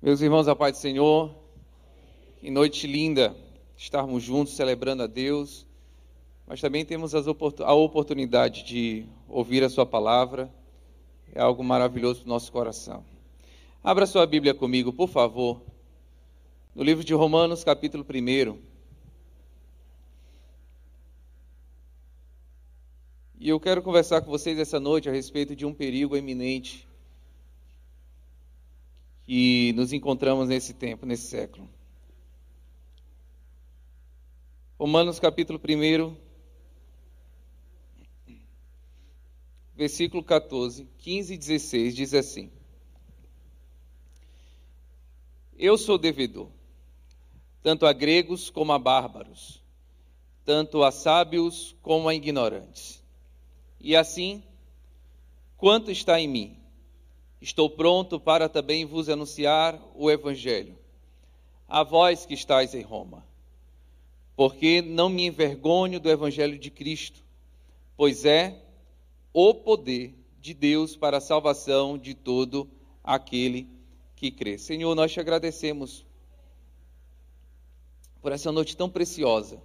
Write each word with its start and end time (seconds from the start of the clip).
Meus 0.00 0.20
irmãos, 0.20 0.46
a 0.46 0.54
paz 0.54 0.76
do 0.76 0.78
Senhor, 0.78 1.34
que 2.38 2.52
noite 2.52 2.86
linda 2.86 3.34
estarmos 3.76 4.22
juntos 4.22 4.54
celebrando 4.54 5.02
a 5.02 5.08
Deus, 5.08 5.66
mas 6.46 6.60
também 6.60 6.84
temos 6.84 7.16
a 7.16 7.74
oportunidade 7.74 8.62
de 8.62 9.04
ouvir 9.28 9.64
a 9.64 9.68
Sua 9.68 9.84
palavra, 9.84 10.48
é 11.34 11.40
algo 11.40 11.64
maravilhoso 11.64 12.20
para 12.20 12.26
o 12.26 12.28
nosso 12.28 12.52
coração. 12.52 13.04
Abra 13.82 14.06
sua 14.06 14.24
Bíblia 14.24 14.54
comigo, 14.54 14.92
por 14.92 15.08
favor, 15.08 15.60
no 16.76 16.84
livro 16.84 17.02
de 17.02 17.12
Romanos, 17.12 17.64
capítulo 17.64 18.06
1. 18.08 18.56
E 23.40 23.48
eu 23.48 23.58
quero 23.58 23.82
conversar 23.82 24.20
com 24.20 24.30
vocês 24.30 24.60
essa 24.60 24.78
noite 24.78 25.08
a 25.08 25.12
respeito 25.12 25.56
de 25.56 25.66
um 25.66 25.74
perigo 25.74 26.16
iminente 26.16 26.86
que 29.28 29.74
nos 29.74 29.92
encontramos 29.92 30.48
nesse 30.48 30.72
tempo, 30.72 31.04
nesse 31.04 31.26
século. 31.26 31.68
Romanos 34.78 35.20
capítulo 35.20 35.60
1, 35.62 36.16
versículo 39.76 40.24
14, 40.24 40.88
15 40.96 41.34
e 41.34 41.36
16 41.36 41.94
diz 41.94 42.14
assim: 42.14 42.50
Eu 45.58 45.76
sou 45.76 45.98
devedor, 45.98 46.48
tanto 47.62 47.84
a 47.84 47.92
gregos 47.92 48.48
como 48.48 48.72
a 48.72 48.78
bárbaros, 48.78 49.62
tanto 50.42 50.82
a 50.82 50.90
sábios 50.90 51.76
como 51.82 52.08
a 52.08 52.14
ignorantes. 52.14 53.04
E 53.78 53.94
assim, 53.94 54.42
quanto 55.58 55.90
está 55.90 56.18
em 56.18 56.26
mim? 56.26 56.67
Estou 57.40 57.70
pronto 57.70 58.18
para 58.18 58.48
também 58.48 58.84
vos 58.84 59.08
anunciar 59.08 59.80
o 59.94 60.10
Evangelho, 60.10 60.76
a 61.68 61.84
vós 61.84 62.26
que 62.26 62.34
estáis 62.34 62.74
em 62.74 62.82
Roma. 62.82 63.24
Porque 64.34 64.82
não 64.82 65.08
me 65.08 65.26
envergonho 65.26 66.00
do 66.00 66.10
Evangelho 66.10 66.58
de 66.58 66.70
Cristo, 66.70 67.22
pois 67.96 68.24
é 68.24 68.60
o 69.32 69.54
poder 69.54 70.14
de 70.40 70.52
Deus 70.52 70.96
para 70.96 71.18
a 71.18 71.20
salvação 71.20 71.96
de 71.96 72.14
todo 72.14 72.68
aquele 73.02 73.68
que 74.16 74.30
crê. 74.30 74.58
Senhor, 74.58 74.94
nós 74.94 75.12
te 75.12 75.20
agradecemos 75.20 76.04
por 78.20 78.32
essa 78.32 78.50
noite 78.50 78.76
tão 78.76 78.90
preciosa. 78.90 79.62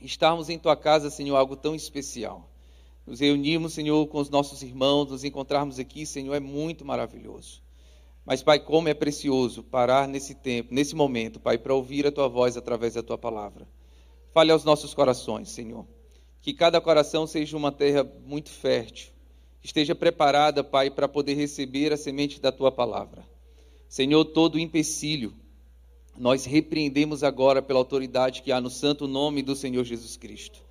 Estarmos 0.00 0.48
em 0.48 0.58
tua 0.58 0.76
casa, 0.76 1.10
Senhor, 1.10 1.36
algo 1.36 1.56
tão 1.56 1.74
especial 1.74 2.48
nos 3.08 3.20
reunirmos, 3.20 3.72
Senhor, 3.72 4.06
com 4.06 4.18
os 4.18 4.28
nossos 4.28 4.62
irmãos, 4.62 5.08
nos 5.08 5.24
encontrarmos 5.24 5.78
aqui, 5.78 6.04
Senhor, 6.04 6.34
é 6.34 6.40
muito 6.40 6.84
maravilhoso. 6.84 7.62
Mas, 8.22 8.42
Pai, 8.42 8.58
como 8.58 8.86
é 8.86 8.92
precioso 8.92 9.62
parar 9.62 10.06
nesse 10.06 10.34
tempo, 10.34 10.74
nesse 10.74 10.94
momento, 10.94 11.40
Pai, 11.40 11.56
para 11.56 11.74
ouvir 11.74 12.06
a 12.06 12.12
Tua 12.12 12.28
voz 12.28 12.54
através 12.58 12.92
da 12.92 13.02
Tua 13.02 13.16
palavra. 13.16 13.66
Fale 14.30 14.52
aos 14.52 14.62
nossos 14.62 14.92
corações, 14.92 15.48
Senhor. 15.48 15.86
Que 16.42 16.52
cada 16.52 16.82
coração 16.82 17.26
seja 17.26 17.56
uma 17.56 17.72
terra 17.72 18.06
muito 18.26 18.50
fértil, 18.50 19.08
esteja 19.64 19.94
preparada, 19.94 20.62
Pai, 20.62 20.90
para 20.90 21.08
poder 21.08 21.32
receber 21.32 21.90
a 21.94 21.96
semente 21.96 22.38
da 22.38 22.52
Tua 22.52 22.70
palavra. 22.70 23.26
Senhor, 23.88 24.22
todo 24.26 24.58
empecilho, 24.58 25.32
nós 26.14 26.44
repreendemos 26.44 27.24
agora 27.24 27.62
pela 27.62 27.78
autoridade 27.78 28.42
que 28.42 28.52
há 28.52 28.60
no 28.60 28.68
santo 28.68 29.08
nome 29.08 29.40
do 29.42 29.56
Senhor 29.56 29.82
Jesus 29.82 30.18
Cristo. 30.18 30.62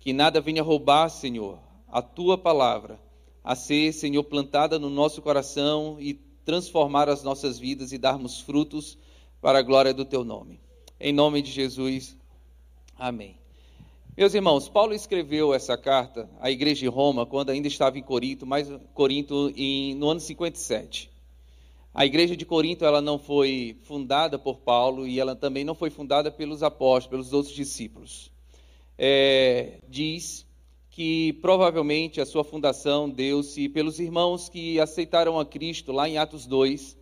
Que 0.00 0.12
nada 0.12 0.40
venha 0.40 0.62
roubar, 0.62 1.08
Senhor, 1.08 1.67
a 1.90 2.02
tua 2.02 2.36
palavra 2.36 3.00
a 3.42 3.54
ser, 3.54 3.92
Senhor, 3.92 4.22
plantada 4.24 4.78
no 4.78 4.90
nosso 4.90 5.22
coração 5.22 5.96
e 5.98 6.14
transformar 6.44 7.08
as 7.08 7.22
nossas 7.22 7.58
vidas 7.58 7.92
e 7.92 7.98
darmos 7.98 8.40
frutos 8.40 8.98
para 9.40 9.58
a 9.58 9.62
glória 9.62 9.94
do 9.94 10.04
teu 10.04 10.24
nome. 10.24 10.60
Em 11.00 11.12
nome 11.12 11.40
de 11.40 11.50
Jesus, 11.50 12.16
amém. 12.98 13.36
Meus 14.16 14.34
irmãos, 14.34 14.68
Paulo 14.68 14.92
escreveu 14.92 15.54
essa 15.54 15.78
carta 15.78 16.28
à 16.40 16.50
igreja 16.50 16.80
de 16.80 16.88
Roma 16.88 17.24
quando 17.24 17.50
ainda 17.50 17.68
estava 17.68 17.96
em 17.96 18.02
Corinto, 18.02 18.44
mas 18.44 18.68
Corinto 18.92 19.52
em, 19.54 19.94
no 19.94 20.10
ano 20.10 20.18
57. 20.18 21.08
A 21.94 22.04
igreja 22.04 22.36
de 22.36 22.44
Corinto 22.44 22.84
ela 22.84 23.00
não 23.00 23.18
foi 23.18 23.76
fundada 23.82 24.38
por 24.38 24.58
Paulo 24.58 25.06
e 25.06 25.20
ela 25.20 25.36
também 25.36 25.64
não 25.64 25.74
foi 25.74 25.88
fundada 25.88 26.30
pelos 26.30 26.62
apóstolos, 26.62 27.06
pelos 27.06 27.32
outros 27.32 27.54
discípulos. 27.54 28.30
É, 28.98 29.78
diz 29.88 30.47
que 30.98 31.32
provavelmente 31.34 32.20
a 32.20 32.26
sua 32.26 32.42
fundação 32.42 33.08
deu-se 33.08 33.68
pelos 33.68 34.00
irmãos 34.00 34.48
que 34.48 34.80
aceitaram 34.80 35.38
a 35.38 35.46
Cristo 35.46 35.92
lá 35.92 36.08
em 36.08 36.18
Atos 36.18 36.44
2, 36.44 36.98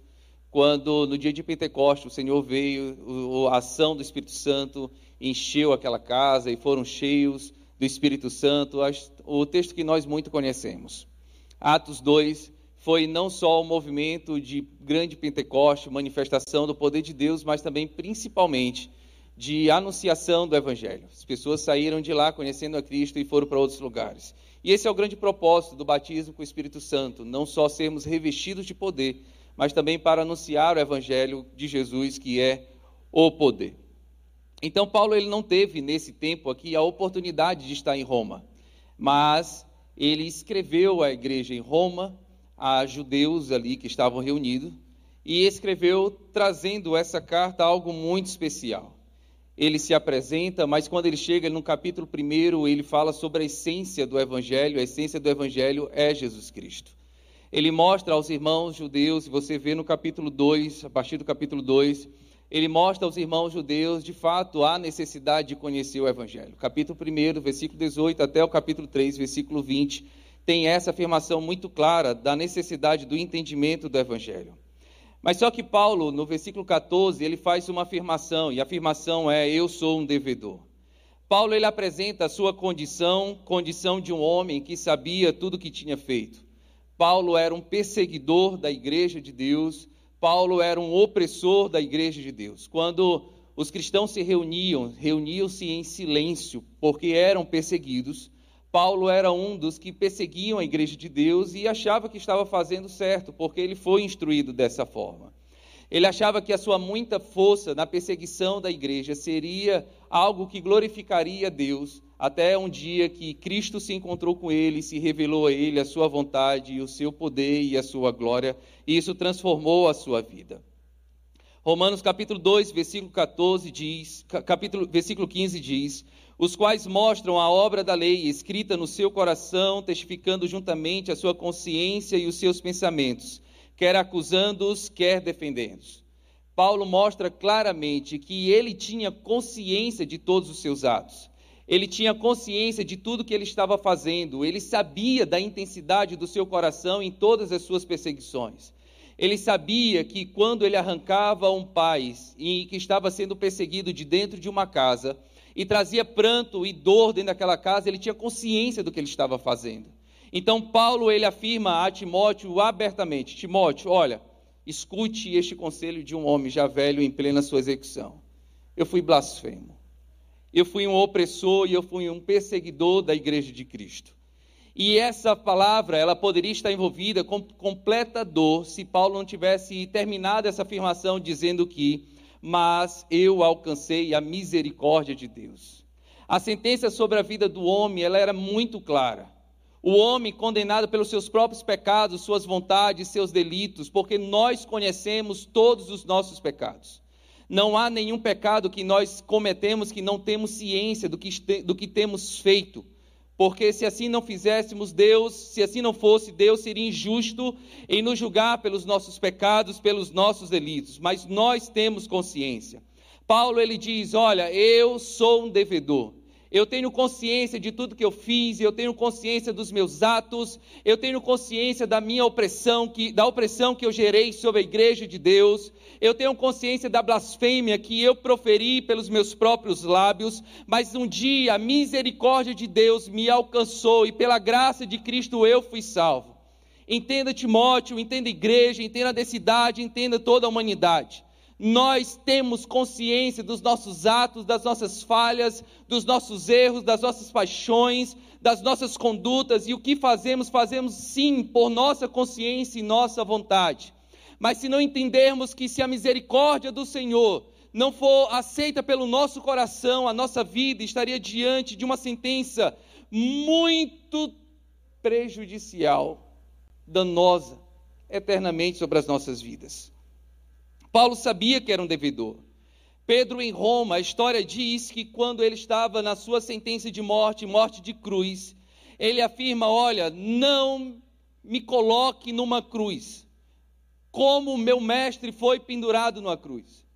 quando 0.51 1.07
no 1.07 1.17
dia 1.17 1.33
de 1.33 1.43
Pentecostes 1.43 2.13
o 2.13 2.15
Senhor 2.15 2.43
veio, 2.43 3.49
a 3.49 3.57
ação 3.57 3.97
do 3.97 4.03
Espírito 4.03 4.33
Santo 4.33 4.91
encheu 5.19 5.73
aquela 5.73 5.99
casa 5.99 6.51
e 6.51 6.59
foram 6.59 6.85
cheios 6.85 7.55
do 7.79 7.87
Espírito 7.87 8.29
Santo, 8.29 8.81
o 9.25 9.47
texto 9.47 9.75
que 9.75 9.83
nós 9.83 10.05
muito 10.05 10.31
conhecemos. 10.31 11.07
Atos 11.59 11.99
2 12.03 12.53
foi 12.77 13.07
não 13.07 13.31
só 13.31 13.63
o 13.63 13.65
movimento 13.65 14.39
de 14.39 14.61
grande 14.79 15.17
Pentecoste, 15.17 15.89
manifestação 15.89 16.67
do 16.67 16.75
poder 16.75 17.01
de 17.01 17.15
Deus, 17.15 17.43
mas 17.43 17.63
também, 17.63 17.89
principalmente, 17.89 18.91
de 19.37 19.71
anunciação 19.71 20.49
do 20.49 20.57
Evangelho. 20.57 21.05
As 21.13 21.25
pessoas 21.25 21.61
saíram 21.61 22.01
de 22.01 22.15
lá 22.15 22.33
conhecendo 22.33 22.77
a 22.79 22.83
Cristo 22.83 23.19
e 23.19 23.25
foram 23.25 23.47
para 23.47 23.59
outros 23.59 23.81
lugares. 23.81 24.35
E 24.65 24.73
esse 24.73 24.89
é 24.89 24.91
o 24.91 24.95
grande 24.95 25.15
propósito 25.15 25.77
do 25.77 25.85
batismo 25.85 26.33
com 26.33 26.41
o 26.41 26.45
Espírito 26.45 26.81
Santo, 26.81 27.25
não 27.25 27.45
só 27.45 27.69
sermos 27.69 28.05
revestidos 28.05 28.65
de 28.65 28.75
poder, 28.75 29.23
mas 29.55 29.75
também 29.75 29.99
para 29.99 30.23
anunciar 30.23 30.77
o 30.77 30.81
Evangelho 30.81 31.47
de 31.55 31.69
Jesus, 31.69 32.19
que 32.19 32.41
é 32.41 32.67
o 33.13 33.31
poder. 33.31 33.77
Então, 34.63 34.87
Paulo 34.87 35.15
ele 35.15 35.29
não 35.29 35.43
teve 35.43 35.83
nesse 35.83 36.13
tempo 36.13 36.49
aqui 36.49 36.75
a 36.75 36.81
oportunidade 36.81 37.67
de 37.67 37.75
estar 37.75 37.97
em 37.97 38.03
Roma, 38.03 38.43
mas 38.97 39.67
ele 39.95 40.25
escreveu 40.27 41.03
à 41.03 41.13
igreja 41.13 41.55
em 41.55 41.61
Roma, 41.61 42.19
a 42.57 42.87
judeus 42.87 43.53
ali 43.53 43.77
que 43.77 43.87
estavam 43.87 44.23
reunidos, 44.23 44.73
e 45.23 45.45
escreveu 45.45 46.11
trazendo 46.33 46.97
essa 46.97 47.21
carta 47.21 47.65
algo 47.65 47.93
muito 47.93 48.27
especial 48.27 48.96
ele 49.57 49.79
se 49.79 49.95
apresenta, 49.95 50.67
mas 50.67 50.87
quando 50.87 51.07
ele 51.07 51.17
chega 51.17 51.49
no 51.49 51.63
capítulo 51.63 52.07
1, 52.07 52.69
ele 52.69 52.83
fala 52.83 53.13
sobre 53.13 53.43
a 53.43 53.47
essência 53.47 54.07
do 54.07 54.21
Evangelho. 54.21 54.79
A 54.79 54.83
essência 54.83 55.19
do 55.19 55.31
Evangelho 55.31 55.89
é 55.93 56.15
Jesus 56.15 56.51
Cristo. 56.51 56.91
Ele 57.51 57.71
mostra 57.71 58.13
aos 58.13 58.29
irmãos 58.29 58.77
judeus, 58.77 59.27
você 59.27 59.57
vê 59.57 59.75
no 59.75 59.85
capítulo 59.85 60.29
2, 60.29 60.85
a 60.85 60.91
partir 60.91 61.17
do 61.17 61.25
capítulo 61.25 61.63
2, 61.63 62.09
ele 62.51 62.69
mostra 62.69 63.07
aos 63.07 63.17
irmãos 63.17 63.53
judeus, 63.53 64.05
de 64.05 64.13
fato, 64.13 64.63
a 64.63 64.79
necessidade 64.79 65.49
de 65.49 65.57
conhecer 65.57 66.01
o 66.01 66.09
Evangelho. 66.09 66.55
Capítulo 66.57 66.99
1, 67.01 67.41
versículo 67.41 67.79
18 67.79 68.23
até 68.23 68.45
o 68.45 68.49
capítulo 68.49 68.87
3, 68.87 69.17
versículo 69.17 69.63
20, 69.63 70.07
tem 70.45 70.69
essa 70.69 70.91
afirmação 70.91 71.41
muito 71.41 71.69
clara 71.71 72.15
da 72.15 72.37
necessidade 72.37 73.07
do 73.07 73.17
entendimento 73.17 73.89
do 73.89 73.99
Evangelho. 73.99 74.55
Mas 75.23 75.39
só 75.39 75.51
que 75.51 75.63
Paulo, 75.63 76.13
no 76.13 76.25
versículo 76.25 76.65
14, 76.65 77.25
ele 77.25 77.37
faz 77.37 77.69
uma 77.69 77.83
afirmação, 77.83 78.53
e 78.53 78.61
a 78.61 78.63
afirmação 78.63 79.31
é: 79.31 79.49
Eu 79.49 79.69
sou 79.69 80.01
um 80.01 80.07
devedor. 80.07 80.61
Paulo 81.29 81.55
ele 81.55 81.65
apresenta 81.65 82.27
a 82.27 82.29
sua 82.29 82.55
condição, 82.55 83.37
condição 83.45 84.01
de 84.01 84.13
um 84.13 84.21
homem 84.21 84.61
que 84.61 84.77
sabia 84.77 85.33
tudo 85.33 85.55
o 85.55 85.59
que 85.59 85.71
tinha 85.71 85.97
feito. 85.97 86.45
Paulo 86.97 87.37
era 87.37 87.53
um 87.53 87.61
perseguidor 87.61 88.57
da 88.57 88.71
igreja 88.71 89.21
de 89.21 89.33
Deus, 89.33 89.89
Paulo 90.21 90.61
era 90.63 90.81
um 90.81 90.95
opressor 90.95 91.69
da 91.69 91.81
igreja 91.81 92.23
de 92.23 92.31
Deus. 92.31 92.69
Quando 92.69 93.29
os 93.57 93.71
cristãos 93.71 94.13
se 94.13 94.23
reuniam, 94.23 94.95
reuniam-se 94.97 95.69
em 95.69 95.83
silêncio, 95.83 96.65
porque 96.81 97.09
eram 97.09 97.45
perseguidos. 97.45 98.31
Paulo 98.77 99.09
era 99.09 99.33
um 99.33 99.57
dos 99.57 99.79
que 99.79 99.91
perseguiam 99.91 100.59
a 100.59 100.65
igreja 100.65 100.99
de 100.99 101.09
Deus 101.09 101.55
e 101.55 101.67
achava 101.67 102.11
que 102.11 102.19
estava 102.19 102.45
fazendo 102.45 102.91
certo, 102.91 103.33
porque 103.33 103.59
ele 103.59 103.75
foi 103.75 104.03
instruído 104.03 104.53
dessa 104.53 104.85
forma. 104.85 105.33
Ele 105.91 106.07
achava 106.07 106.43
que 106.43 106.53
a 106.53 106.59
sua 106.59 106.79
muita 106.79 107.19
força 107.19 107.75
na 107.75 107.87
perseguição 107.87 108.61
da 108.61 108.71
igreja 108.71 109.15
seria 109.15 109.89
algo 110.11 110.47
que 110.47 110.61
glorificaria 110.61 111.51
Deus, 111.51 112.03
até 112.19 112.59
um 112.59 112.69
dia 112.69 113.09
que 113.09 113.33
Cristo 113.33 113.81
se 113.81 113.95
encontrou 113.95 114.37
com 114.37 114.53
ele, 114.53 114.83
se 114.83 114.99
revelou 114.99 115.47
a 115.47 115.53
ele 115.53 115.81
a 115.81 115.85
sua 115.87 116.07
vontade, 116.07 116.79
o 116.79 116.87
seu 116.87 117.11
poder 117.11 117.63
e 117.63 117.79
a 117.79 117.83
sua 117.83 118.13
glória, 118.13 118.55
e 118.87 118.95
isso 118.95 119.15
transformou 119.15 119.89
a 119.89 119.95
sua 119.95 120.21
vida. 120.21 120.63
Romanos 121.65 122.03
capítulo 122.03 122.39
2, 122.39 122.73
versículo 122.73 123.11
14 123.11 123.71
diz, 123.71 124.27
capítulo, 124.45 124.87
versículo 124.87 125.27
15 125.27 125.61
diz: 125.61 126.05
os 126.39 126.55
quais 126.55 126.87
mostram 126.87 127.41
a 127.41 127.49
obra 127.49 127.83
da 127.83 127.95
lei 127.95 128.29
escrita 128.29 128.77
no 128.77 128.87
seu 128.87 129.11
coração, 129.11 129.83
testificando 129.83 130.47
juntamente 130.47 131.11
a 131.11 131.17
sua 131.17 131.35
consciência 131.35 132.17
e 132.17 132.27
os 132.27 132.35
seus 132.35 132.61
pensamentos, 132.61 133.41
quer 133.75 133.97
acusando-os, 133.97 134.91
quer 134.91 135.21
defendendo-os. 135.21 136.05
Paulo 136.55 136.85
mostra 136.85 137.31
claramente 137.31 138.19
que 138.19 138.51
ele 138.51 138.75
tinha 138.75 139.11
consciência 139.11 140.05
de 140.05 140.19
todos 140.19 140.51
os 140.51 140.59
seus 140.59 140.85
atos. 140.85 141.31
Ele 141.67 141.87
tinha 141.87 142.15
consciência 142.15 142.85
de 142.85 142.97
tudo 142.97 143.25
que 143.25 143.35
ele 143.35 143.45
estava 143.45 143.77
fazendo, 143.77 144.45
ele 144.45 144.61
sabia 144.61 145.27
da 145.27 145.41
intensidade 145.41 146.17
do 146.17 146.27
seu 146.27 146.47
coração 146.47 147.03
em 147.03 147.11
todas 147.11 147.51
as 147.51 147.63
suas 147.63 147.85
perseguições. 147.85 148.73
Ele 149.19 149.39
sabia 149.39 150.05
que 150.05 150.27
quando 150.27 150.65
ele 150.65 150.77
arrancava 150.77 151.51
um 151.51 151.65
pai 151.65 152.15
e 152.39 152.67
que 152.67 152.77
estava 152.77 153.11
sendo 153.11 153.35
perseguido 153.35 153.93
de 153.93 154.05
dentro 154.05 154.39
de 154.39 154.49
uma 154.49 154.67
casa 154.67 155.19
e 155.57 155.65
trazia 155.65 156.05
pranto 156.05 156.67
e 156.67 156.73
dor 156.73 157.15
dentro 157.15 157.29
daquela 157.29 157.57
casa, 157.57 157.89
ele 157.89 157.99
tinha 157.99 158.15
consciência 158.15 158.83
do 158.83 158.93
que 158.93 159.01
ele 159.01 159.09
estava 159.09 159.39
fazendo. 159.39 159.87
Então 160.31 160.61
Paulo 160.61 161.11
ele 161.11 161.25
afirma 161.25 161.87
a 161.87 161.91
Timóteo 161.91 162.61
abertamente: 162.61 163.35
Timóteo, 163.35 163.91
olha, 163.91 164.21
escute 164.67 165.35
este 165.35 165.57
conselho 165.57 166.05
de 166.05 166.15
um 166.15 166.27
homem 166.27 166.51
já 166.51 166.67
velho 166.67 167.01
em 167.01 167.11
plena 167.11 167.41
sua 167.41 167.59
execução. 167.59 168.21
Eu 168.77 168.85
fui 168.85 169.01
blasfemo. 169.01 169.75
Eu 170.53 170.67
fui 170.67 170.87
um 170.87 170.95
opressor 170.95 171.67
e 171.67 171.73
eu 171.73 171.83
fui 171.83 172.11
um 172.11 172.21
perseguidor 172.21 173.01
da 173.01 173.15
igreja 173.15 173.51
de 173.51 173.65
Cristo. 173.65 174.15
E 174.75 174.99
essa 174.99 175.35
palavra, 175.35 175.97
ela 175.97 176.15
poderia 176.15 176.53
estar 176.53 176.71
envolvida 176.71 177.25
com 177.25 177.41
completa 177.41 178.23
dor 178.23 178.67
se 178.67 178.85
Paulo 178.85 179.15
não 179.15 179.25
tivesse 179.25 179.87
terminado 179.87 180.49
essa 180.49 180.63
afirmação 180.63 181.19
dizendo 181.19 181.67
que, 181.67 182.05
mas 182.41 183.07
eu 183.11 183.43
alcancei 183.43 184.15
a 184.15 184.21
misericórdia 184.21 185.15
de 185.15 185.27
Deus. 185.27 185.85
A 186.29 186.41
sentença 186.41 186.91
sobre 186.91 187.19
a 187.19 187.23
vida 187.23 187.49
do 187.49 187.63
homem, 187.63 188.03
ela 188.03 188.19
era 188.19 188.33
muito 188.33 188.81
clara. 188.81 189.31
O 189.83 189.93
homem 189.93 190.33
condenado 190.33 190.89
pelos 190.89 191.09
seus 191.09 191.29
próprios 191.29 191.63
pecados, 191.63 192.23
suas 192.23 192.45
vontades, 192.45 193.07
seus 193.07 193.31
delitos, 193.31 193.89
porque 193.89 194.19
nós 194.19 194.65
conhecemos 194.65 195.47
todos 195.47 195.91
os 195.91 196.05
nossos 196.05 196.41
pecados. 196.41 197.01
Não 197.49 197.79
há 197.79 197.89
nenhum 197.89 198.19
pecado 198.19 198.69
que 198.69 198.83
nós 198.83 199.21
cometemos 199.21 199.93
que 199.93 200.03
não 200.03 200.19
temos 200.19 200.51
ciência 200.51 201.09
do 201.09 201.17
que, 201.17 201.31
do 201.63 201.75
que 201.77 201.87
temos 201.87 202.41
feito. 202.41 202.85
Porque 203.37 203.73
se 203.73 203.85
assim 203.85 204.09
não 204.09 204.23
fizéssemos, 204.23 204.93
Deus, 204.93 205.35
se 205.35 205.63
assim 205.63 205.83
não 205.83 205.93
fosse, 205.93 206.33
Deus 206.33 206.61
seria 206.61 206.89
injusto 206.89 207.55
em 207.89 208.01
nos 208.01 208.19
julgar 208.19 208.59
pelos 208.59 208.87
nossos 208.87 209.19
pecados, 209.19 209.79
pelos 209.79 210.11
nossos 210.11 210.49
delitos. 210.49 210.99
Mas 210.99 211.27
nós 211.27 211.69
temos 211.69 212.07
consciência. 212.07 212.83
Paulo 213.27 213.61
ele 213.61 213.77
diz: 213.77 214.15
Olha, 214.15 214.51
eu 214.53 214.99
sou 214.99 215.45
um 215.45 215.51
devedor. 215.51 216.15
Eu 216.51 216.65
tenho 216.65 216.91
consciência 216.91 217.59
de 217.59 217.73
tudo 217.73 217.97
que 217.97 218.05
eu 218.05 218.11
fiz, 218.13 218.61
eu 218.61 218.71
tenho 218.71 218.95
consciência 218.95 219.53
dos 219.53 219.73
meus 219.73 220.03
atos, 220.03 220.61
eu 220.85 220.97
tenho 220.97 221.21
consciência 221.21 221.87
da 221.87 222.01
minha 222.01 222.25
opressão, 222.25 222.89
que, 222.89 223.13
da 223.13 223.27
opressão 223.27 223.75
que 223.75 223.85
eu 223.85 223.91
gerei 223.91 224.33
sobre 224.33 224.61
a 224.61 224.65
igreja 224.65 225.07
de 225.07 225.19
Deus, 225.19 225.73
eu 226.01 226.15
tenho 226.15 226.35
consciência 226.37 226.89
da 226.89 227.03
blasfêmia 227.03 227.77
que 227.79 228.01
eu 228.01 228.15
proferi 228.15 228.81
pelos 228.81 229.09
meus 229.09 229.35
próprios 229.35 229.83
lábios, 229.83 230.43
mas 230.67 230.95
um 230.95 231.07
dia 231.07 231.55
a 231.55 231.59
misericórdia 231.59 232.55
de 232.55 232.69
Deus 232.69 233.09
me 233.09 233.29
alcançou 233.29 234.07
e 234.07 234.13
pela 234.13 234.39
graça 234.39 234.87
de 234.87 234.99
Cristo 234.99 235.45
eu 235.45 235.61
fui 235.61 235.83
salvo. 235.83 236.37
Entenda 236.89 237.35
Timóteo, 237.35 237.99
entenda 237.99 238.29
a 238.29 238.31
igreja, 238.31 238.83
entenda 238.83 239.21
a 239.21 239.25
cidade, 239.25 239.83
entenda 239.83 240.21
toda 240.21 240.47
a 240.47 240.49
humanidade. 240.49 241.26
Nós 241.59 242.21
temos 242.23 242.67
consciência 242.67 243.43
dos 243.43 243.63
nossos 243.63 244.05
atos, 244.05 244.45
das 244.45 244.63
nossas 244.63 245.03
falhas, 245.03 245.65
dos 245.89 246.05
nossos 246.05 246.51
erros, 246.51 246.83
das 246.83 247.01
nossas 247.01 247.33
paixões, 247.33 248.15
das 248.43 248.61
nossas 248.61 248.97
condutas 248.97 249.67
e 249.67 249.73
o 249.73 249.81
que 249.81 249.97
fazemos, 249.97 250.51
fazemos 250.51 250.95
sim 250.95 251.43
por 251.43 251.71
nossa 251.71 252.07
consciência 252.07 252.79
e 252.79 252.83
nossa 252.83 253.25
vontade. 253.25 253.95
Mas 254.39 254.59
se 254.59 254.69
não 254.69 254.81
entendermos 254.81 255.55
que 255.55 255.69
se 255.69 255.81
a 255.81 255.89
misericórdia 255.89 256.71
do 256.71 256.85
Senhor 256.85 257.47
não 257.73 257.91
for 257.91 258.29
aceita 258.31 258.83
pelo 258.83 259.07
nosso 259.07 259.41
coração, 259.41 260.07
a 260.07 260.13
nossa 260.13 260.45
vida 260.45 260.83
estaria 260.83 261.19
diante 261.19 261.75
de 261.75 261.85
uma 261.85 261.97
sentença 261.97 262.77
muito 263.11 264.33
prejudicial, 265.03 266.33
danosa, 266.87 267.59
eternamente 268.11 268.77
sobre 268.77 268.99
as 268.99 269.07
nossas 269.07 269.41
vidas. 269.41 269.96
Paulo 270.97 271.15
sabia 271.15 271.61
que 271.61 271.71
era 271.71 271.83
um 271.83 271.87
devedor. 271.87 272.39
Pedro 273.07 273.43
em 273.43 273.51
Roma, 273.51 273.97
a 273.97 274.01
história 274.01 274.43
diz 274.43 274.91
que 274.91 275.05
quando 275.05 275.45
ele 275.45 275.55
estava 275.55 276.01
na 276.01 276.17
sua 276.17 276.41
sentença 276.41 276.91
de 276.91 277.03
morte, 277.03 277.45
morte 277.45 277.83
de 277.83 277.93
cruz, 277.93 278.57
ele 278.99 279.21
afirma: 279.21 279.69
Olha, 279.69 280.09
não 280.09 280.97
me 281.45 281.61
coloque 281.61 282.33
numa 282.33 282.63
cruz, 282.63 283.29
como 284.11 284.57
meu 284.57 284.81
mestre 284.81 285.33
foi 285.33 285.61
pendurado 285.61 286.23
numa 286.23 286.39
cruz. 286.39 286.87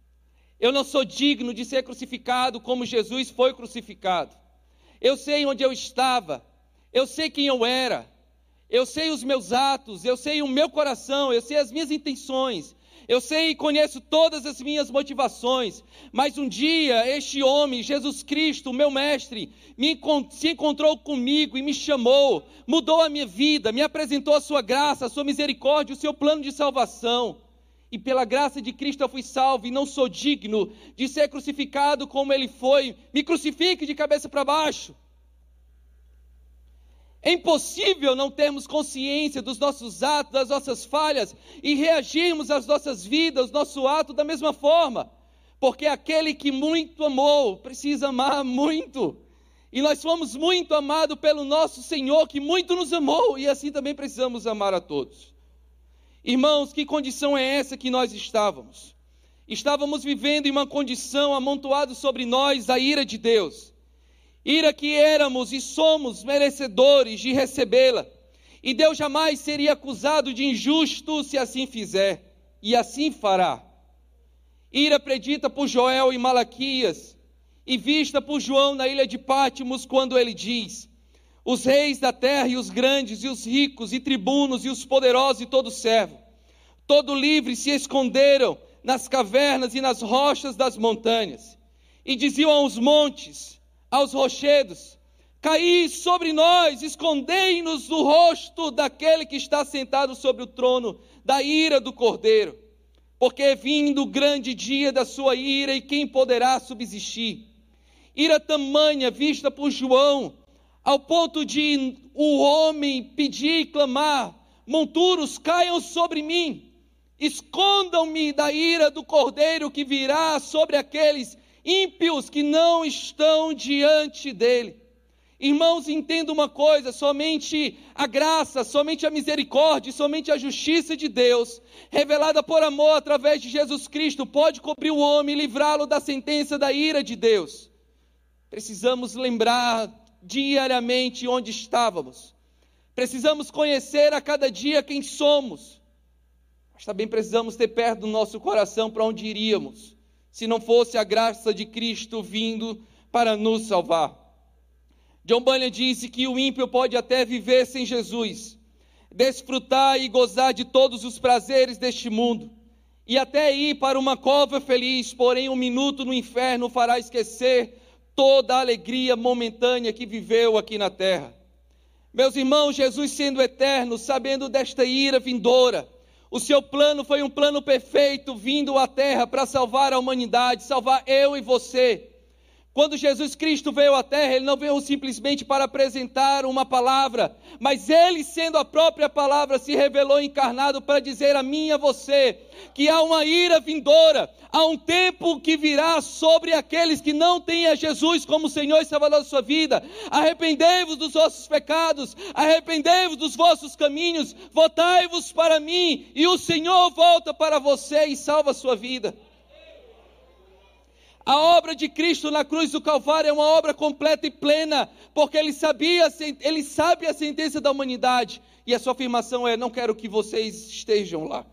Eu 0.58 0.72
não 0.72 0.82
sou 0.82 1.04
digno 1.04 1.52
de 1.52 1.66
ser 1.66 1.82
crucificado 1.82 2.58
como 2.58 2.86
Jesus 2.86 3.28
foi 3.28 3.52
crucificado. 3.52 4.34
Eu 4.98 5.14
sei 5.14 5.44
onde 5.44 5.62
eu 5.62 5.74
estava, 5.74 6.42
eu 6.90 7.06
sei 7.06 7.28
quem 7.28 7.48
eu 7.48 7.66
era, 7.66 8.10
eu 8.70 8.86
sei 8.86 9.10
os 9.10 9.22
meus 9.22 9.52
atos, 9.52 10.06
eu 10.06 10.16
sei 10.16 10.40
o 10.40 10.48
meu 10.48 10.70
coração, 10.70 11.34
eu 11.34 11.42
sei 11.42 11.58
as 11.58 11.70
minhas 11.70 11.90
intenções, 11.90 12.74
eu 13.08 13.20
sei 13.20 13.50
e 13.50 13.54
conheço 13.54 14.00
todas 14.00 14.46
as 14.46 14.60
minhas 14.60 14.90
motivações, 14.90 15.82
mas 16.12 16.38
um 16.38 16.48
dia 16.48 17.08
este 17.08 17.42
homem, 17.42 17.82
Jesus 17.82 18.22
Cristo, 18.22 18.72
meu 18.72 18.90
mestre, 18.90 19.52
me, 19.76 19.98
se 20.30 20.50
encontrou 20.50 20.96
comigo 20.98 21.58
e 21.58 21.62
me 21.62 21.74
chamou, 21.74 22.46
mudou 22.66 23.00
a 23.00 23.08
minha 23.08 23.26
vida, 23.26 23.72
me 23.72 23.82
apresentou 23.82 24.34
a 24.34 24.40
sua 24.40 24.62
graça, 24.62 25.06
a 25.06 25.10
sua 25.10 25.24
misericórdia, 25.24 25.94
o 25.94 25.98
seu 25.98 26.14
plano 26.14 26.42
de 26.42 26.52
salvação. 26.52 27.38
E 27.92 27.98
pela 27.98 28.24
graça 28.24 28.62
de 28.62 28.72
Cristo 28.72 29.02
eu 29.02 29.08
fui 29.08 29.22
salvo 29.22 29.66
e 29.66 29.70
não 29.70 29.84
sou 29.84 30.08
digno 30.08 30.72
de 30.94 31.08
ser 31.08 31.28
crucificado 31.28 32.06
como 32.06 32.32
ele 32.32 32.46
foi. 32.46 32.94
Me 33.12 33.24
crucifique 33.24 33.84
de 33.84 33.94
cabeça 33.94 34.28
para 34.28 34.44
baixo. 34.44 34.94
É 37.22 37.32
impossível 37.32 38.16
não 38.16 38.30
termos 38.30 38.66
consciência 38.66 39.42
dos 39.42 39.58
nossos 39.58 40.02
atos, 40.02 40.32
das 40.32 40.48
nossas 40.48 40.84
falhas 40.84 41.34
e 41.62 41.74
reagirmos 41.74 42.50
às 42.50 42.66
nossas 42.66 43.04
vidas, 43.04 43.46
ao 43.46 43.52
nosso 43.52 43.86
ato 43.86 44.14
da 44.14 44.24
mesma 44.24 44.54
forma. 44.54 45.10
Porque 45.58 45.84
aquele 45.84 46.32
que 46.32 46.50
muito 46.50 47.04
amou 47.04 47.58
precisa 47.58 48.08
amar 48.08 48.42
muito. 48.42 49.18
E 49.70 49.82
nós 49.82 50.00
fomos 50.00 50.34
muito 50.34 50.74
amados 50.74 51.18
pelo 51.18 51.44
nosso 51.44 51.82
Senhor 51.82 52.26
que 52.26 52.40
muito 52.40 52.74
nos 52.74 52.92
amou 52.92 53.38
e 53.38 53.46
assim 53.46 53.70
também 53.70 53.94
precisamos 53.94 54.46
amar 54.46 54.72
a 54.72 54.80
todos. 54.80 55.34
Irmãos, 56.24 56.72
que 56.72 56.86
condição 56.86 57.36
é 57.36 57.44
essa 57.56 57.76
que 57.76 57.90
nós 57.90 58.14
estávamos? 58.14 58.94
Estávamos 59.46 60.02
vivendo 60.02 60.46
em 60.46 60.50
uma 60.50 60.66
condição 60.66 61.34
amontoada 61.34 61.94
sobre 61.94 62.24
nós 62.24 62.70
a 62.70 62.78
ira 62.78 63.04
de 63.04 63.18
Deus 63.18 63.69
ira 64.44 64.72
que 64.72 64.94
éramos 64.94 65.52
e 65.52 65.60
somos 65.60 66.24
merecedores 66.24 67.20
de 67.20 67.32
recebê-la. 67.32 68.06
E 68.62 68.74
Deus 68.74 68.98
jamais 68.98 69.40
seria 69.40 69.72
acusado 69.72 70.34
de 70.34 70.44
injusto 70.44 71.24
se 71.24 71.38
assim 71.38 71.66
fizer, 71.66 72.22
e 72.62 72.76
assim 72.76 73.10
fará. 73.10 73.62
Ira 74.72 75.00
predita 75.00 75.48
por 75.48 75.66
Joel 75.66 76.12
e 76.12 76.18
Malaquias, 76.18 77.16
e 77.66 77.76
vista 77.76 78.20
por 78.20 78.40
João 78.40 78.74
na 78.74 78.86
ilha 78.86 79.06
de 79.06 79.18
Pátimos, 79.18 79.86
quando 79.86 80.18
ele 80.18 80.34
diz: 80.34 80.88
Os 81.44 81.64
reis 81.64 81.98
da 81.98 82.12
terra 82.12 82.48
e 82.48 82.56
os 82.56 82.70
grandes, 82.70 83.22
e 83.24 83.28
os 83.28 83.46
ricos, 83.46 83.92
e 83.92 84.00
tribunos, 84.00 84.64
e 84.64 84.68
os 84.68 84.84
poderosos, 84.84 85.42
e 85.42 85.46
todo 85.46 85.70
servo, 85.70 86.18
todo 86.86 87.14
livre 87.14 87.56
se 87.56 87.70
esconderam 87.70 88.58
nas 88.82 89.08
cavernas 89.08 89.74
e 89.74 89.80
nas 89.80 90.02
rochas 90.02 90.56
das 90.56 90.76
montanhas, 90.76 91.58
e 92.04 92.14
diziam 92.14 92.50
aos 92.50 92.78
montes: 92.78 93.59
aos 93.90 94.12
rochedos: 94.12 94.98
Caí 95.40 95.88
sobre 95.88 96.32
nós, 96.32 96.82
escondei-nos 96.82 97.88
do 97.88 98.02
rosto 98.02 98.70
daquele 98.70 99.26
que 99.26 99.36
está 99.36 99.64
sentado 99.64 100.14
sobre 100.14 100.42
o 100.42 100.46
trono, 100.46 101.00
da 101.24 101.42
ira 101.42 101.80
do 101.80 101.92
cordeiro. 101.92 102.56
Porque 103.18 103.42
é 103.42 103.54
vindo 103.54 104.02
o 104.02 104.06
grande 104.06 104.54
dia 104.54 104.92
da 104.92 105.04
sua 105.04 105.34
ira, 105.34 105.74
e 105.74 105.80
quem 105.80 106.06
poderá 106.06 106.60
subsistir? 106.60 107.46
Ira 108.14 108.38
tamanha 108.38 109.10
vista 109.10 109.50
por 109.50 109.70
João, 109.70 110.34
ao 110.84 110.98
ponto 110.98 111.44
de 111.44 111.96
o 112.14 112.38
homem 112.38 113.02
pedir 113.02 113.60
e 113.60 113.66
clamar: 113.66 114.34
monturos 114.66 115.38
caiam 115.38 115.80
sobre 115.80 116.22
mim, 116.22 116.72
escondam-me 117.18 118.32
da 118.32 118.52
ira 118.52 118.90
do 118.90 119.04
cordeiro 119.04 119.70
que 119.70 119.84
virá 119.84 120.38
sobre 120.38 120.76
aqueles 120.76 121.36
ímpios 121.64 122.30
que 122.30 122.42
não 122.42 122.84
estão 122.84 123.52
diante 123.52 124.32
dele. 124.32 124.80
Irmãos, 125.38 125.88
entenda 125.88 126.30
uma 126.30 126.48
coisa: 126.48 126.92
somente 126.92 127.78
a 127.94 128.06
graça, 128.06 128.62
somente 128.62 129.06
a 129.06 129.10
misericórdia, 129.10 129.90
somente 129.90 130.30
a 130.30 130.36
justiça 130.36 130.94
de 130.94 131.08
Deus, 131.08 131.62
revelada 131.90 132.42
por 132.42 132.62
amor 132.62 132.92
através 132.92 133.40
de 133.40 133.48
Jesus 133.48 133.88
Cristo, 133.88 134.26
pode 134.26 134.60
cobrir 134.60 134.90
o 134.90 134.98
homem 134.98 135.34
e 135.34 135.38
livrá-lo 135.38 135.86
da 135.86 135.98
sentença 135.98 136.58
da 136.58 136.70
ira 136.70 137.02
de 137.02 137.16
Deus. 137.16 137.70
Precisamos 138.50 139.14
lembrar 139.14 139.90
diariamente 140.22 141.26
onde 141.26 141.50
estávamos, 141.50 142.34
precisamos 142.94 143.50
conhecer 143.50 144.12
a 144.12 144.20
cada 144.20 144.50
dia 144.50 144.82
quem 144.82 145.00
somos, 145.00 145.80
mas 146.74 146.84
também 146.84 147.08
precisamos 147.08 147.56
ter 147.56 147.68
perto 147.68 148.00
do 148.00 148.06
nosso 148.08 148.38
coração 148.38 148.90
para 148.90 149.04
onde 149.04 149.24
iríamos 149.24 149.98
se 150.30 150.46
não 150.46 150.60
fosse 150.60 150.96
a 150.96 151.04
graça 151.04 151.52
de 151.52 151.66
Cristo 151.66 152.22
vindo 152.22 152.80
para 153.10 153.36
nos 153.36 153.66
salvar. 153.66 154.16
John 155.24 155.40
Bunyan 155.40 155.70
disse 155.70 156.08
que 156.08 156.26
o 156.26 156.38
ímpio 156.38 156.66
pode 156.66 156.96
até 156.96 157.24
viver 157.24 157.66
sem 157.66 157.84
Jesus, 157.84 158.58
desfrutar 159.12 160.00
e 160.00 160.08
gozar 160.08 160.54
de 160.54 160.64
todos 160.64 161.04
os 161.04 161.18
prazeres 161.18 161.78
deste 161.78 162.08
mundo, 162.08 162.50
e 163.06 163.18
até 163.18 163.54
ir 163.54 163.74
para 163.76 163.98
uma 163.98 164.16
cova 164.16 164.60
feliz, 164.60 165.12
porém 165.12 165.48
um 165.48 165.56
minuto 165.56 166.04
no 166.04 166.14
inferno 166.14 166.68
fará 166.68 166.98
esquecer 166.98 167.76
toda 168.14 168.54
a 168.54 168.60
alegria 168.60 169.16
momentânea 169.16 169.92
que 169.92 170.06
viveu 170.06 170.56
aqui 170.56 170.78
na 170.78 170.90
terra. 170.90 171.34
Meus 172.12 172.34
irmãos, 172.36 172.74
Jesus 172.74 173.12
sendo 173.12 173.40
eterno, 173.40 173.96
sabendo 173.96 174.48
desta 174.48 174.84
ira 174.84 175.18
vindoura, 175.18 175.88
o 176.30 176.38
seu 176.38 176.62
plano 176.62 177.04
foi 177.04 177.22
um 177.22 177.30
plano 177.30 177.60
perfeito 177.60 178.36
vindo 178.36 178.78
à 178.78 178.86
terra 178.86 179.26
para 179.26 179.46
salvar 179.46 179.92
a 179.92 179.98
humanidade, 179.98 180.62
salvar 180.62 181.02
eu 181.06 181.36
e 181.36 181.40
você. 181.40 182.09
Quando 182.72 182.96
Jesus 182.96 183.34
Cristo 183.34 183.72
veio 183.72 183.96
à 183.96 184.02
terra, 184.02 184.36
ele 184.36 184.44
não 184.44 184.56
veio 184.56 184.80
simplesmente 184.80 185.44
para 185.44 185.64
apresentar 185.64 186.46
uma 186.46 186.64
palavra, 186.64 187.36
mas 187.58 187.90
ele, 187.90 188.22
sendo 188.22 188.56
a 188.56 188.64
própria 188.64 189.08
palavra, 189.08 189.58
se 189.58 189.74
revelou 189.74 190.20
encarnado 190.20 190.80
para 190.80 191.00
dizer 191.00 191.34
a 191.34 191.42
mim 191.42 191.66
e 191.66 191.72
a 191.72 191.76
você 191.76 192.38
que 192.72 192.88
há 192.88 193.02
uma 193.02 193.24
ira 193.24 193.58
vindoura, 193.58 194.30
há 194.52 194.64
um 194.66 194.76
tempo 194.76 195.40
que 195.40 195.56
virá 195.56 196.00
sobre 196.00 196.52
aqueles 196.52 197.00
que 197.00 197.12
não 197.12 197.40
têm 197.40 197.66
a 197.66 197.74
Jesus 197.74 198.24
como 198.24 198.48
Senhor 198.48 198.80
e 198.80 198.84
Salvador 198.84 199.18
da 199.18 199.24
sua 199.24 199.42
vida. 199.42 199.82
Arrependei-vos 200.08 200.96
dos 200.96 201.14
vossos 201.14 201.48
pecados, 201.48 202.16
arrependei-vos 202.34 203.16
dos 203.16 203.34
vossos 203.34 203.74
caminhos, 203.74 204.34
voltai-vos 204.52 205.32
para 205.32 205.58
mim, 205.58 206.06
e 206.14 206.24
o 206.28 206.38
Senhor 206.38 206.90
volta 206.92 207.34
para 207.34 207.58
você 207.58 208.06
e 208.06 208.16
salva 208.16 208.52
a 208.52 208.54
sua 208.54 208.76
vida. 208.76 209.12
A 211.30 211.38
obra 211.38 211.76
de 211.76 211.88
Cristo 211.88 212.28
na 212.28 212.44
cruz 212.44 212.72
do 212.72 212.80
Calvário 212.80 213.28
é 213.28 213.32
uma 213.32 213.44
obra 213.44 213.72
completa 213.72 214.26
e 214.26 214.32
plena, 214.32 214.90
porque 215.14 215.36
ele 215.36 215.52
sabia, 215.52 216.12
ele 216.40 216.60
sabe 216.60 217.06
a 217.06 217.14
sentença 217.14 217.60
da 217.60 217.70
humanidade, 217.70 218.42
e 218.66 218.74
a 218.74 218.80
sua 218.80 218.94
afirmação 218.94 219.46
é: 219.46 219.56
não 219.56 219.70
quero 219.70 219.94
que 219.94 220.08
vocês 220.08 220.66
estejam 220.66 221.28
lá. 221.28 221.46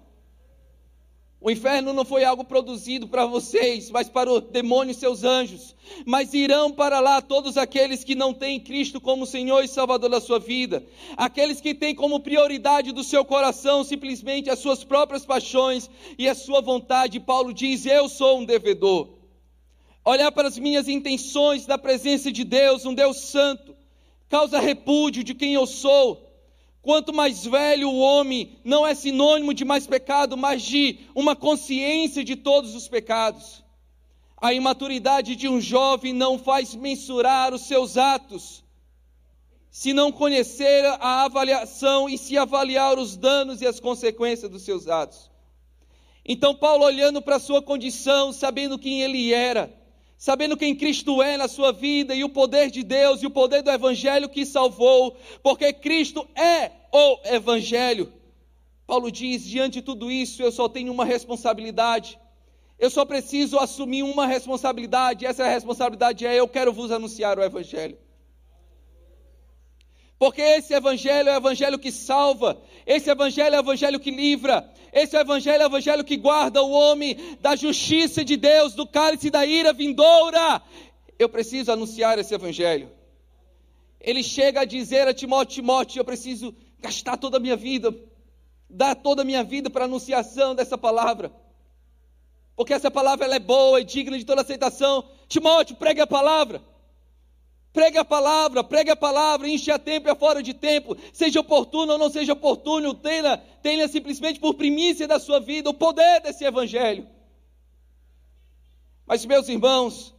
O 1.40 1.52
inferno 1.52 1.94
não 1.94 2.04
foi 2.04 2.24
algo 2.24 2.44
produzido 2.44 3.08
para 3.08 3.28
vocês, 3.28 3.92
mas 3.92 4.10
para 4.10 4.34
o 4.34 4.42
demônio 4.42 4.94
e 4.94 4.96
seus 4.96 5.24
anjos. 5.24 5.76
Mas 6.08 6.34
irão 6.34 6.72
para 6.72 7.00
lá 7.00 7.22
todos 7.22 7.56
aqueles 7.56 8.04
que 8.04 8.16
não 8.16 8.34
têm 8.34 8.60
Cristo 8.60 9.00
como 9.00 9.28
Senhor 9.28 9.64
e 9.64 9.68
Salvador 9.68 10.10
da 10.10 10.20
sua 10.20 10.40
vida. 10.40 10.84
Aqueles 11.16 11.62
que 11.62 11.76
têm 11.76 11.94
como 11.94 12.20
prioridade 12.20 12.92
do 12.92 13.04
seu 13.04 13.24
coração 13.24 13.84
simplesmente 13.84 14.50
as 14.50 14.58
suas 14.58 14.84
próprias 14.84 15.24
paixões 15.24 15.88
e 16.18 16.28
a 16.28 16.34
sua 16.34 16.62
vontade. 16.62 17.20
Paulo 17.20 17.54
diz: 17.54 17.86
Eu 17.86 18.10
sou 18.10 18.40
um 18.40 18.44
devedor 18.44 19.17
olhar 20.12 20.32
para 20.32 20.48
as 20.48 20.58
minhas 20.58 20.88
intenções 20.88 21.66
da 21.66 21.78
presença 21.78 22.32
de 22.32 22.46
Deus, 22.46 22.86
um 22.86 22.94
Deus 22.94 23.18
santo, 23.18 23.76
causa 24.30 24.58
repúdio 24.58 25.22
de 25.22 25.36
quem 25.36 25.54
eu 25.54 25.68
sou. 25.68 26.24
Quanto 26.82 27.14
mais 27.14 27.46
velho 27.46 27.90
o 27.90 28.00
homem, 28.00 28.58
não 28.64 28.88
é 28.88 28.96
sinônimo 28.96 29.54
de 29.54 29.66
mais 29.66 29.86
pecado, 29.86 30.38
mas 30.38 30.62
de 30.62 31.00
uma 31.14 31.36
consciência 31.36 32.24
de 32.24 32.38
todos 32.38 32.74
os 32.74 32.88
pecados. 32.88 33.62
A 34.40 34.54
imaturidade 34.54 35.36
de 35.36 35.50
um 35.50 35.60
jovem 35.60 36.14
não 36.14 36.40
faz 36.40 36.74
mensurar 36.74 37.54
os 37.54 37.64
seus 37.64 37.98
atos, 37.98 38.64
se 39.70 39.92
não 39.92 40.10
conhecer 40.10 40.86
a 41.02 41.26
avaliação 41.26 42.08
e 42.08 42.18
se 42.18 42.38
avaliar 42.38 42.98
os 42.98 43.18
danos 43.18 43.62
e 43.62 43.68
as 43.68 43.82
consequências 43.82 44.50
dos 44.50 44.62
seus 44.62 44.88
atos. 44.88 45.30
Então, 46.26 46.56
Paulo, 46.56 46.86
olhando 46.86 47.22
para 47.22 47.36
a 47.36 47.40
sua 47.40 47.62
condição, 47.62 48.32
sabendo 48.32 48.80
quem 48.80 49.02
ele 49.02 49.34
era, 49.34 49.77
sabendo 50.18 50.58
quem 50.58 50.76
Cristo 50.76 51.22
é 51.22 51.38
na 51.38 51.48
sua 51.48 51.72
vida 51.72 52.16
e 52.16 52.24
o 52.24 52.30
poder 52.30 52.72
de 52.72 52.84
Deus 52.84 53.22
e 53.22 53.28
o 53.28 53.32
poder 53.32 53.62
do 53.62 53.70
Evangelho 53.70 54.28
que 54.28 54.46
salvou, 54.46 55.16
porque 55.44 55.72
Cristo 55.72 56.28
é 56.36 56.72
o 56.92 57.20
Evangelho. 57.26 58.12
Paulo 58.86 59.12
diz: 59.12 59.44
diante 59.46 59.76
de 59.76 59.82
tudo 59.84 60.10
isso, 60.10 60.42
eu 60.42 60.52
só 60.52 60.68
tenho 60.68 60.92
uma 60.92 61.06
responsabilidade. 61.06 62.20
Eu 62.80 62.90
só 62.90 63.06
preciso 63.06 63.58
assumir 63.58 64.04
uma 64.04 64.26
responsabilidade. 64.26 65.26
Essa 65.26 65.48
responsabilidade 65.48 66.26
é: 66.26 66.36
eu 66.36 66.48
quero 66.48 66.74
vos 66.74 66.92
anunciar 66.92 67.38
o 67.38 67.44
Evangelho. 67.44 67.98
Porque 70.20 70.42
esse 70.42 70.74
evangelho 70.74 71.30
é 71.30 71.34
o 71.34 71.38
evangelho 71.38 71.78
que 71.78 71.92
salva, 71.92 72.60
esse 72.88 73.10
evangelho 73.10 73.54
é 73.54 73.60
o 73.60 73.64
evangelho 73.64 74.00
que 74.00 74.10
livra, 74.10 74.72
esse 74.94 75.18
evangelho 75.18 75.62
é 75.62 75.66
o 75.66 75.68
evangelho 75.68 76.06
que 76.06 76.16
guarda 76.16 76.64
o 76.64 76.72
homem 76.72 77.18
da 77.42 77.54
justiça 77.54 78.24
de 78.24 78.38
Deus, 78.38 78.74
do 78.74 78.88
cálice 78.88 79.30
da 79.30 79.46
ira 79.46 79.74
vindoura. 79.74 80.62
Eu 81.20 81.28
preciso 81.28 81.70
anunciar 81.70 82.18
esse 82.18 82.34
evangelho. 82.34 82.90
Ele 84.00 84.24
chega 84.24 84.62
a 84.62 84.66
dizer 84.66 85.06
a 85.06 85.14
Timóteo: 85.14 85.56
Timóteo, 85.56 86.00
eu 86.00 86.06
preciso 86.06 86.56
gastar 86.80 87.18
toda 87.18 87.36
a 87.36 87.40
minha 87.42 87.58
vida, 87.58 87.94
dar 88.70 88.96
toda 88.96 89.22
a 89.22 89.26
minha 89.26 89.44
vida 89.44 89.70
para 89.70 89.84
a 89.84 89.86
anunciação 89.86 90.56
dessa 90.56 90.78
palavra. 90.78 91.30
Porque 92.56 92.74
essa 92.74 92.90
palavra 92.90 93.26
ela 93.26 93.36
é 93.36 93.40
boa 93.40 93.82
e 93.82 93.84
digna 93.84 94.18
de 94.18 94.26
toda 94.26 94.44
aceitação. 94.44 95.04
Timóteo, 95.28 95.76
pregue 95.76 96.00
a 96.00 96.08
palavra. 96.08 96.64
Pregue 97.78 98.00
a 98.00 98.04
palavra, 98.04 98.64
pregue 98.64 98.90
a 98.90 98.96
palavra, 98.96 99.48
enche 99.48 99.70
a 99.70 99.78
tempo 99.78 100.08
e 100.08 100.10
a 100.10 100.16
fora 100.16 100.42
de 100.42 100.52
tempo, 100.52 100.98
seja 101.14 101.42
oportuno 101.42 101.92
ou 101.92 102.00
não 102.00 102.10
seja 102.10 102.34
oportuno, 102.34 102.96
tenha, 102.96 103.38
tenha 103.62 103.88
simplesmente 103.88 104.40
por 104.40 104.56
primícia 104.56 105.08
da 105.08 105.20
sua 105.20 105.40
vida 105.40 105.70
o 105.70 105.76
poder 105.76 106.22
desse 106.22 106.44
evangelho. 106.44 107.08
Mas, 109.06 109.24
meus 109.28 109.48
irmãos, 109.48 110.16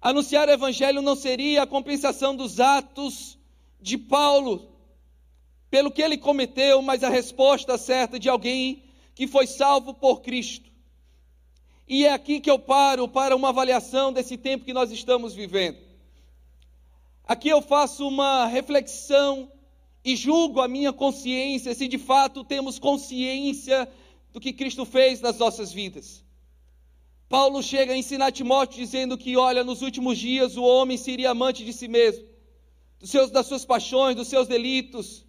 anunciar 0.00 0.46
o 0.46 0.52
evangelho 0.52 1.02
não 1.02 1.16
seria 1.16 1.64
a 1.64 1.66
compensação 1.66 2.36
dos 2.36 2.60
atos 2.60 3.36
de 3.80 3.98
Paulo, 3.98 4.70
pelo 5.68 5.90
que 5.90 6.00
ele 6.00 6.16
cometeu, 6.16 6.80
mas 6.82 7.02
a 7.02 7.08
resposta 7.08 7.76
certa 7.76 8.16
de 8.16 8.28
alguém 8.28 8.84
que 9.12 9.26
foi 9.26 9.48
salvo 9.48 9.92
por 9.92 10.20
Cristo. 10.20 10.70
E 11.88 12.06
é 12.06 12.12
aqui 12.12 12.38
que 12.38 12.48
eu 12.48 12.60
paro 12.60 13.08
para 13.08 13.34
uma 13.34 13.48
avaliação 13.48 14.12
desse 14.12 14.36
tempo 14.36 14.64
que 14.64 14.72
nós 14.72 14.92
estamos 14.92 15.34
vivendo. 15.34 15.85
Aqui 17.26 17.48
eu 17.48 17.60
faço 17.60 18.06
uma 18.06 18.46
reflexão 18.46 19.50
e 20.04 20.14
julgo 20.14 20.60
a 20.60 20.68
minha 20.68 20.92
consciência 20.92 21.74
se 21.74 21.88
de 21.88 21.98
fato 21.98 22.44
temos 22.44 22.78
consciência 22.78 23.88
do 24.32 24.38
que 24.40 24.52
Cristo 24.52 24.84
fez 24.84 25.20
nas 25.20 25.36
nossas 25.36 25.72
vidas. 25.72 26.24
Paulo 27.28 27.60
chega 27.64 27.92
a 27.92 27.96
ensinar 27.96 28.30
Timóteo 28.30 28.78
dizendo 28.78 29.18
que, 29.18 29.36
olha, 29.36 29.64
nos 29.64 29.82
últimos 29.82 30.16
dias 30.16 30.56
o 30.56 30.62
homem 30.62 30.96
seria 30.96 31.30
amante 31.30 31.64
de 31.64 31.72
si 31.72 31.88
mesmo, 31.88 32.24
dos 33.00 33.10
seus, 33.10 33.28
das 33.32 33.46
suas 33.46 33.64
paixões, 33.64 34.14
dos 34.14 34.28
seus 34.28 34.46
delitos, 34.46 35.25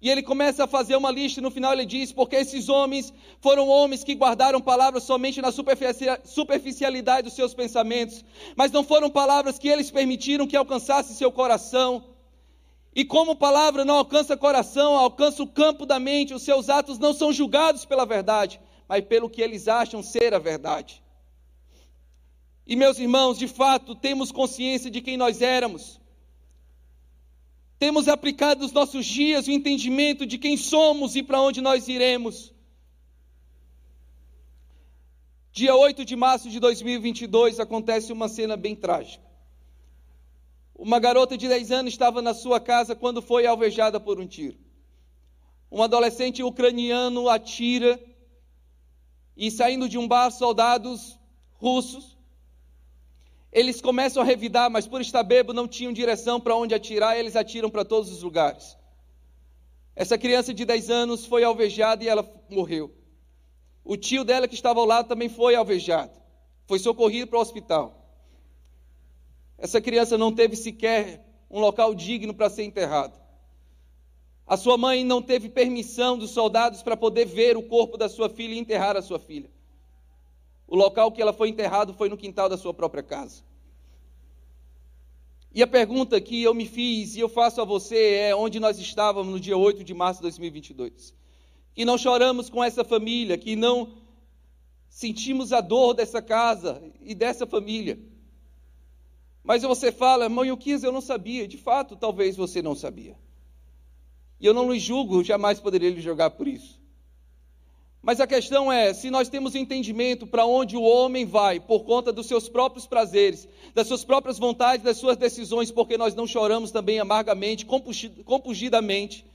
e 0.00 0.08
ele 0.08 0.22
começa 0.22 0.64
a 0.64 0.68
fazer 0.68 0.94
uma 0.94 1.10
lista, 1.10 1.40
e 1.40 1.42
no 1.42 1.50
final 1.50 1.72
ele 1.72 1.84
diz: 1.84 2.12
porque 2.12 2.36
esses 2.36 2.68
homens 2.68 3.12
foram 3.40 3.68
homens 3.68 4.04
que 4.04 4.14
guardaram 4.14 4.60
palavras 4.60 5.02
somente 5.02 5.42
na 5.42 5.50
superficialidade 5.50 7.24
dos 7.24 7.34
seus 7.34 7.52
pensamentos, 7.52 8.24
mas 8.54 8.70
não 8.70 8.84
foram 8.84 9.10
palavras 9.10 9.58
que 9.58 9.68
eles 9.68 9.90
permitiram 9.90 10.46
que 10.46 10.56
alcançasse 10.56 11.14
seu 11.14 11.32
coração. 11.32 12.04
E 12.94 13.04
como 13.04 13.36
palavra 13.36 13.84
não 13.84 13.96
alcança 13.96 14.36
coração, 14.36 14.96
alcança 14.96 15.42
o 15.42 15.46
campo 15.46 15.84
da 15.84 15.98
mente, 15.98 16.34
os 16.34 16.42
seus 16.42 16.68
atos 16.68 16.98
não 16.98 17.12
são 17.12 17.32
julgados 17.32 17.84
pela 17.84 18.04
verdade, 18.04 18.60
mas 18.88 19.04
pelo 19.04 19.28
que 19.28 19.42
eles 19.42 19.68
acham 19.68 20.02
ser 20.02 20.32
a 20.32 20.38
verdade. 20.38 21.02
E 22.66 22.76
meus 22.76 22.98
irmãos, 22.98 23.38
de 23.38 23.48
fato, 23.48 23.94
temos 23.94 24.30
consciência 24.30 24.90
de 24.90 25.00
quem 25.00 25.16
nós 25.16 25.42
éramos. 25.42 26.00
Temos 27.78 28.08
aplicado 28.08 28.62
nos 28.62 28.72
nossos 28.72 29.06
dias 29.06 29.46
o 29.46 29.52
entendimento 29.52 30.26
de 30.26 30.36
quem 30.36 30.56
somos 30.56 31.14
e 31.14 31.22
para 31.22 31.40
onde 31.40 31.60
nós 31.60 31.86
iremos. 31.86 32.52
Dia 35.52 35.76
8 35.76 36.04
de 36.04 36.16
março 36.16 36.50
de 36.50 36.58
2022 36.58 37.60
acontece 37.60 38.12
uma 38.12 38.28
cena 38.28 38.56
bem 38.56 38.74
trágica. 38.74 39.24
Uma 40.74 40.98
garota 40.98 41.36
de 41.36 41.46
10 41.46 41.70
anos 41.70 41.92
estava 41.92 42.20
na 42.20 42.34
sua 42.34 42.60
casa 42.60 42.96
quando 42.96 43.22
foi 43.22 43.46
alvejada 43.46 44.00
por 44.00 44.20
um 44.20 44.26
tiro. 44.26 44.58
Um 45.70 45.82
adolescente 45.82 46.42
ucraniano 46.42 47.28
atira 47.28 48.00
e 49.36 49.50
saindo 49.52 49.88
de 49.88 49.98
um 49.98 50.08
bar, 50.08 50.32
soldados 50.32 51.16
russos 51.54 52.17
eles 53.50 53.80
começam 53.80 54.22
a 54.22 54.26
revidar, 54.26 54.70
mas 54.70 54.86
por 54.86 55.00
estar 55.00 55.22
bebo 55.22 55.52
não 55.52 55.66
tinham 55.66 55.92
direção 55.92 56.40
para 56.40 56.56
onde 56.56 56.74
atirar, 56.74 57.18
eles 57.18 57.34
atiram 57.34 57.70
para 57.70 57.84
todos 57.84 58.10
os 58.10 58.22
lugares. 58.22 58.76
Essa 59.96 60.18
criança 60.18 60.52
de 60.54 60.64
10 60.64 60.90
anos 60.90 61.26
foi 61.26 61.42
alvejada 61.42 62.04
e 62.04 62.08
ela 62.08 62.28
morreu. 62.48 62.94
O 63.84 63.96
tio 63.96 64.22
dela 64.22 64.46
que 64.46 64.54
estava 64.54 64.78
ao 64.78 64.86
lado 64.86 65.08
também 65.08 65.28
foi 65.28 65.54
alvejado. 65.54 66.12
Foi 66.66 66.78
socorrido 66.78 67.26
para 67.26 67.38
o 67.38 67.42
hospital. 67.42 67.98
Essa 69.56 69.80
criança 69.80 70.18
não 70.18 70.32
teve 70.32 70.54
sequer 70.54 71.24
um 71.50 71.58
local 71.58 71.94
digno 71.94 72.34
para 72.34 72.50
ser 72.50 72.64
enterrada. 72.64 73.18
A 74.46 74.56
sua 74.56 74.78
mãe 74.78 75.02
não 75.02 75.20
teve 75.20 75.48
permissão 75.48 76.16
dos 76.16 76.30
soldados 76.30 76.82
para 76.82 76.96
poder 76.96 77.24
ver 77.24 77.56
o 77.56 77.62
corpo 77.62 77.96
da 77.96 78.08
sua 78.08 78.28
filha 78.28 78.54
e 78.54 78.58
enterrar 78.58 78.96
a 78.96 79.02
sua 79.02 79.18
filha. 79.18 79.50
O 80.68 80.76
local 80.76 81.10
que 81.10 81.22
ela 81.22 81.32
foi 81.32 81.48
enterrada 81.48 81.94
foi 81.94 82.10
no 82.10 82.16
quintal 82.16 82.48
da 82.48 82.58
sua 82.58 82.74
própria 82.74 83.02
casa. 83.02 83.42
E 85.52 85.62
a 85.62 85.66
pergunta 85.66 86.20
que 86.20 86.42
eu 86.42 86.52
me 86.52 86.66
fiz 86.66 87.16
e 87.16 87.20
eu 87.20 87.28
faço 87.28 87.60
a 87.60 87.64
você 87.64 88.14
é 88.14 88.36
onde 88.36 88.60
nós 88.60 88.78
estávamos 88.78 89.32
no 89.32 89.40
dia 89.40 89.56
8 89.56 89.82
de 89.82 89.94
março 89.94 90.20
de 90.20 90.24
2022. 90.24 91.14
Que 91.74 91.86
não 91.86 91.96
choramos 91.96 92.50
com 92.50 92.62
essa 92.62 92.84
família, 92.84 93.38
que 93.38 93.56
não 93.56 93.94
sentimos 94.90 95.52
a 95.52 95.62
dor 95.62 95.94
dessa 95.94 96.20
casa 96.20 96.82
e 97.00 97.14
dessa 97.14 97.46
família. 97.46 97.98
Mas 99.42 99.62
você 99.62 99.90
fala, 99.90 100.28
mãe, 100.28 100.52
o 100.52 100.56
que 100.56 100.72
eu 100.72 100.92
não 100.92 101.00
sabia. 101.00 101.48
De 101.48 101.56
fato, 101.56 101.96
talvez 101.96 102.36
você 102.36 102.60
não 102.60 102.74
sabia. 102.74 103.16
E 104.38 104.44
eu 104.44 104.52
não 104.52 104.70
lhe 104.70 104.78
julgo, 104.78 105.24
jamais 105.24 105.58
poderia 105.58 105.90
lhe 105.90 106.00
jogar 106.00 106.30
por 106.30 106.46
isso. 106.46 106.77
Mas 108.02 108.20
a 108.20 108.26
questão 108.26 108.70
é: 108.70 108.94
se 108.94 109.10
nós 109.10 109.28
temos 109.28 109.54
entendimento 109.54 110.26
para 110.26 110.46
onde 110.46 110.76
o 110.76 110.82
homem 110.82 111.26
vai 111.26 111.58
por 111.58 111.84
conta 111.84 112.12
dos 112.12 112.26
seus 112.26 112.48
próprios 112.48 112.86
prazeres, 112.86 113.48
das 113.74 113.86
suas 113.86 114.04
próprias 114.04 114.38
vontades, 114.38 114.84
das 114.84 114.96
suas 114.96 115.16
decisões, 115.16 115.70
porque 115.70 115.98
nós 115.98 116.14
não 116.14 116.26
choramos 116.26 116.70
também 116.70 117.00
amargamente, 117.00 117.66
compungidamente, 117.66 119.26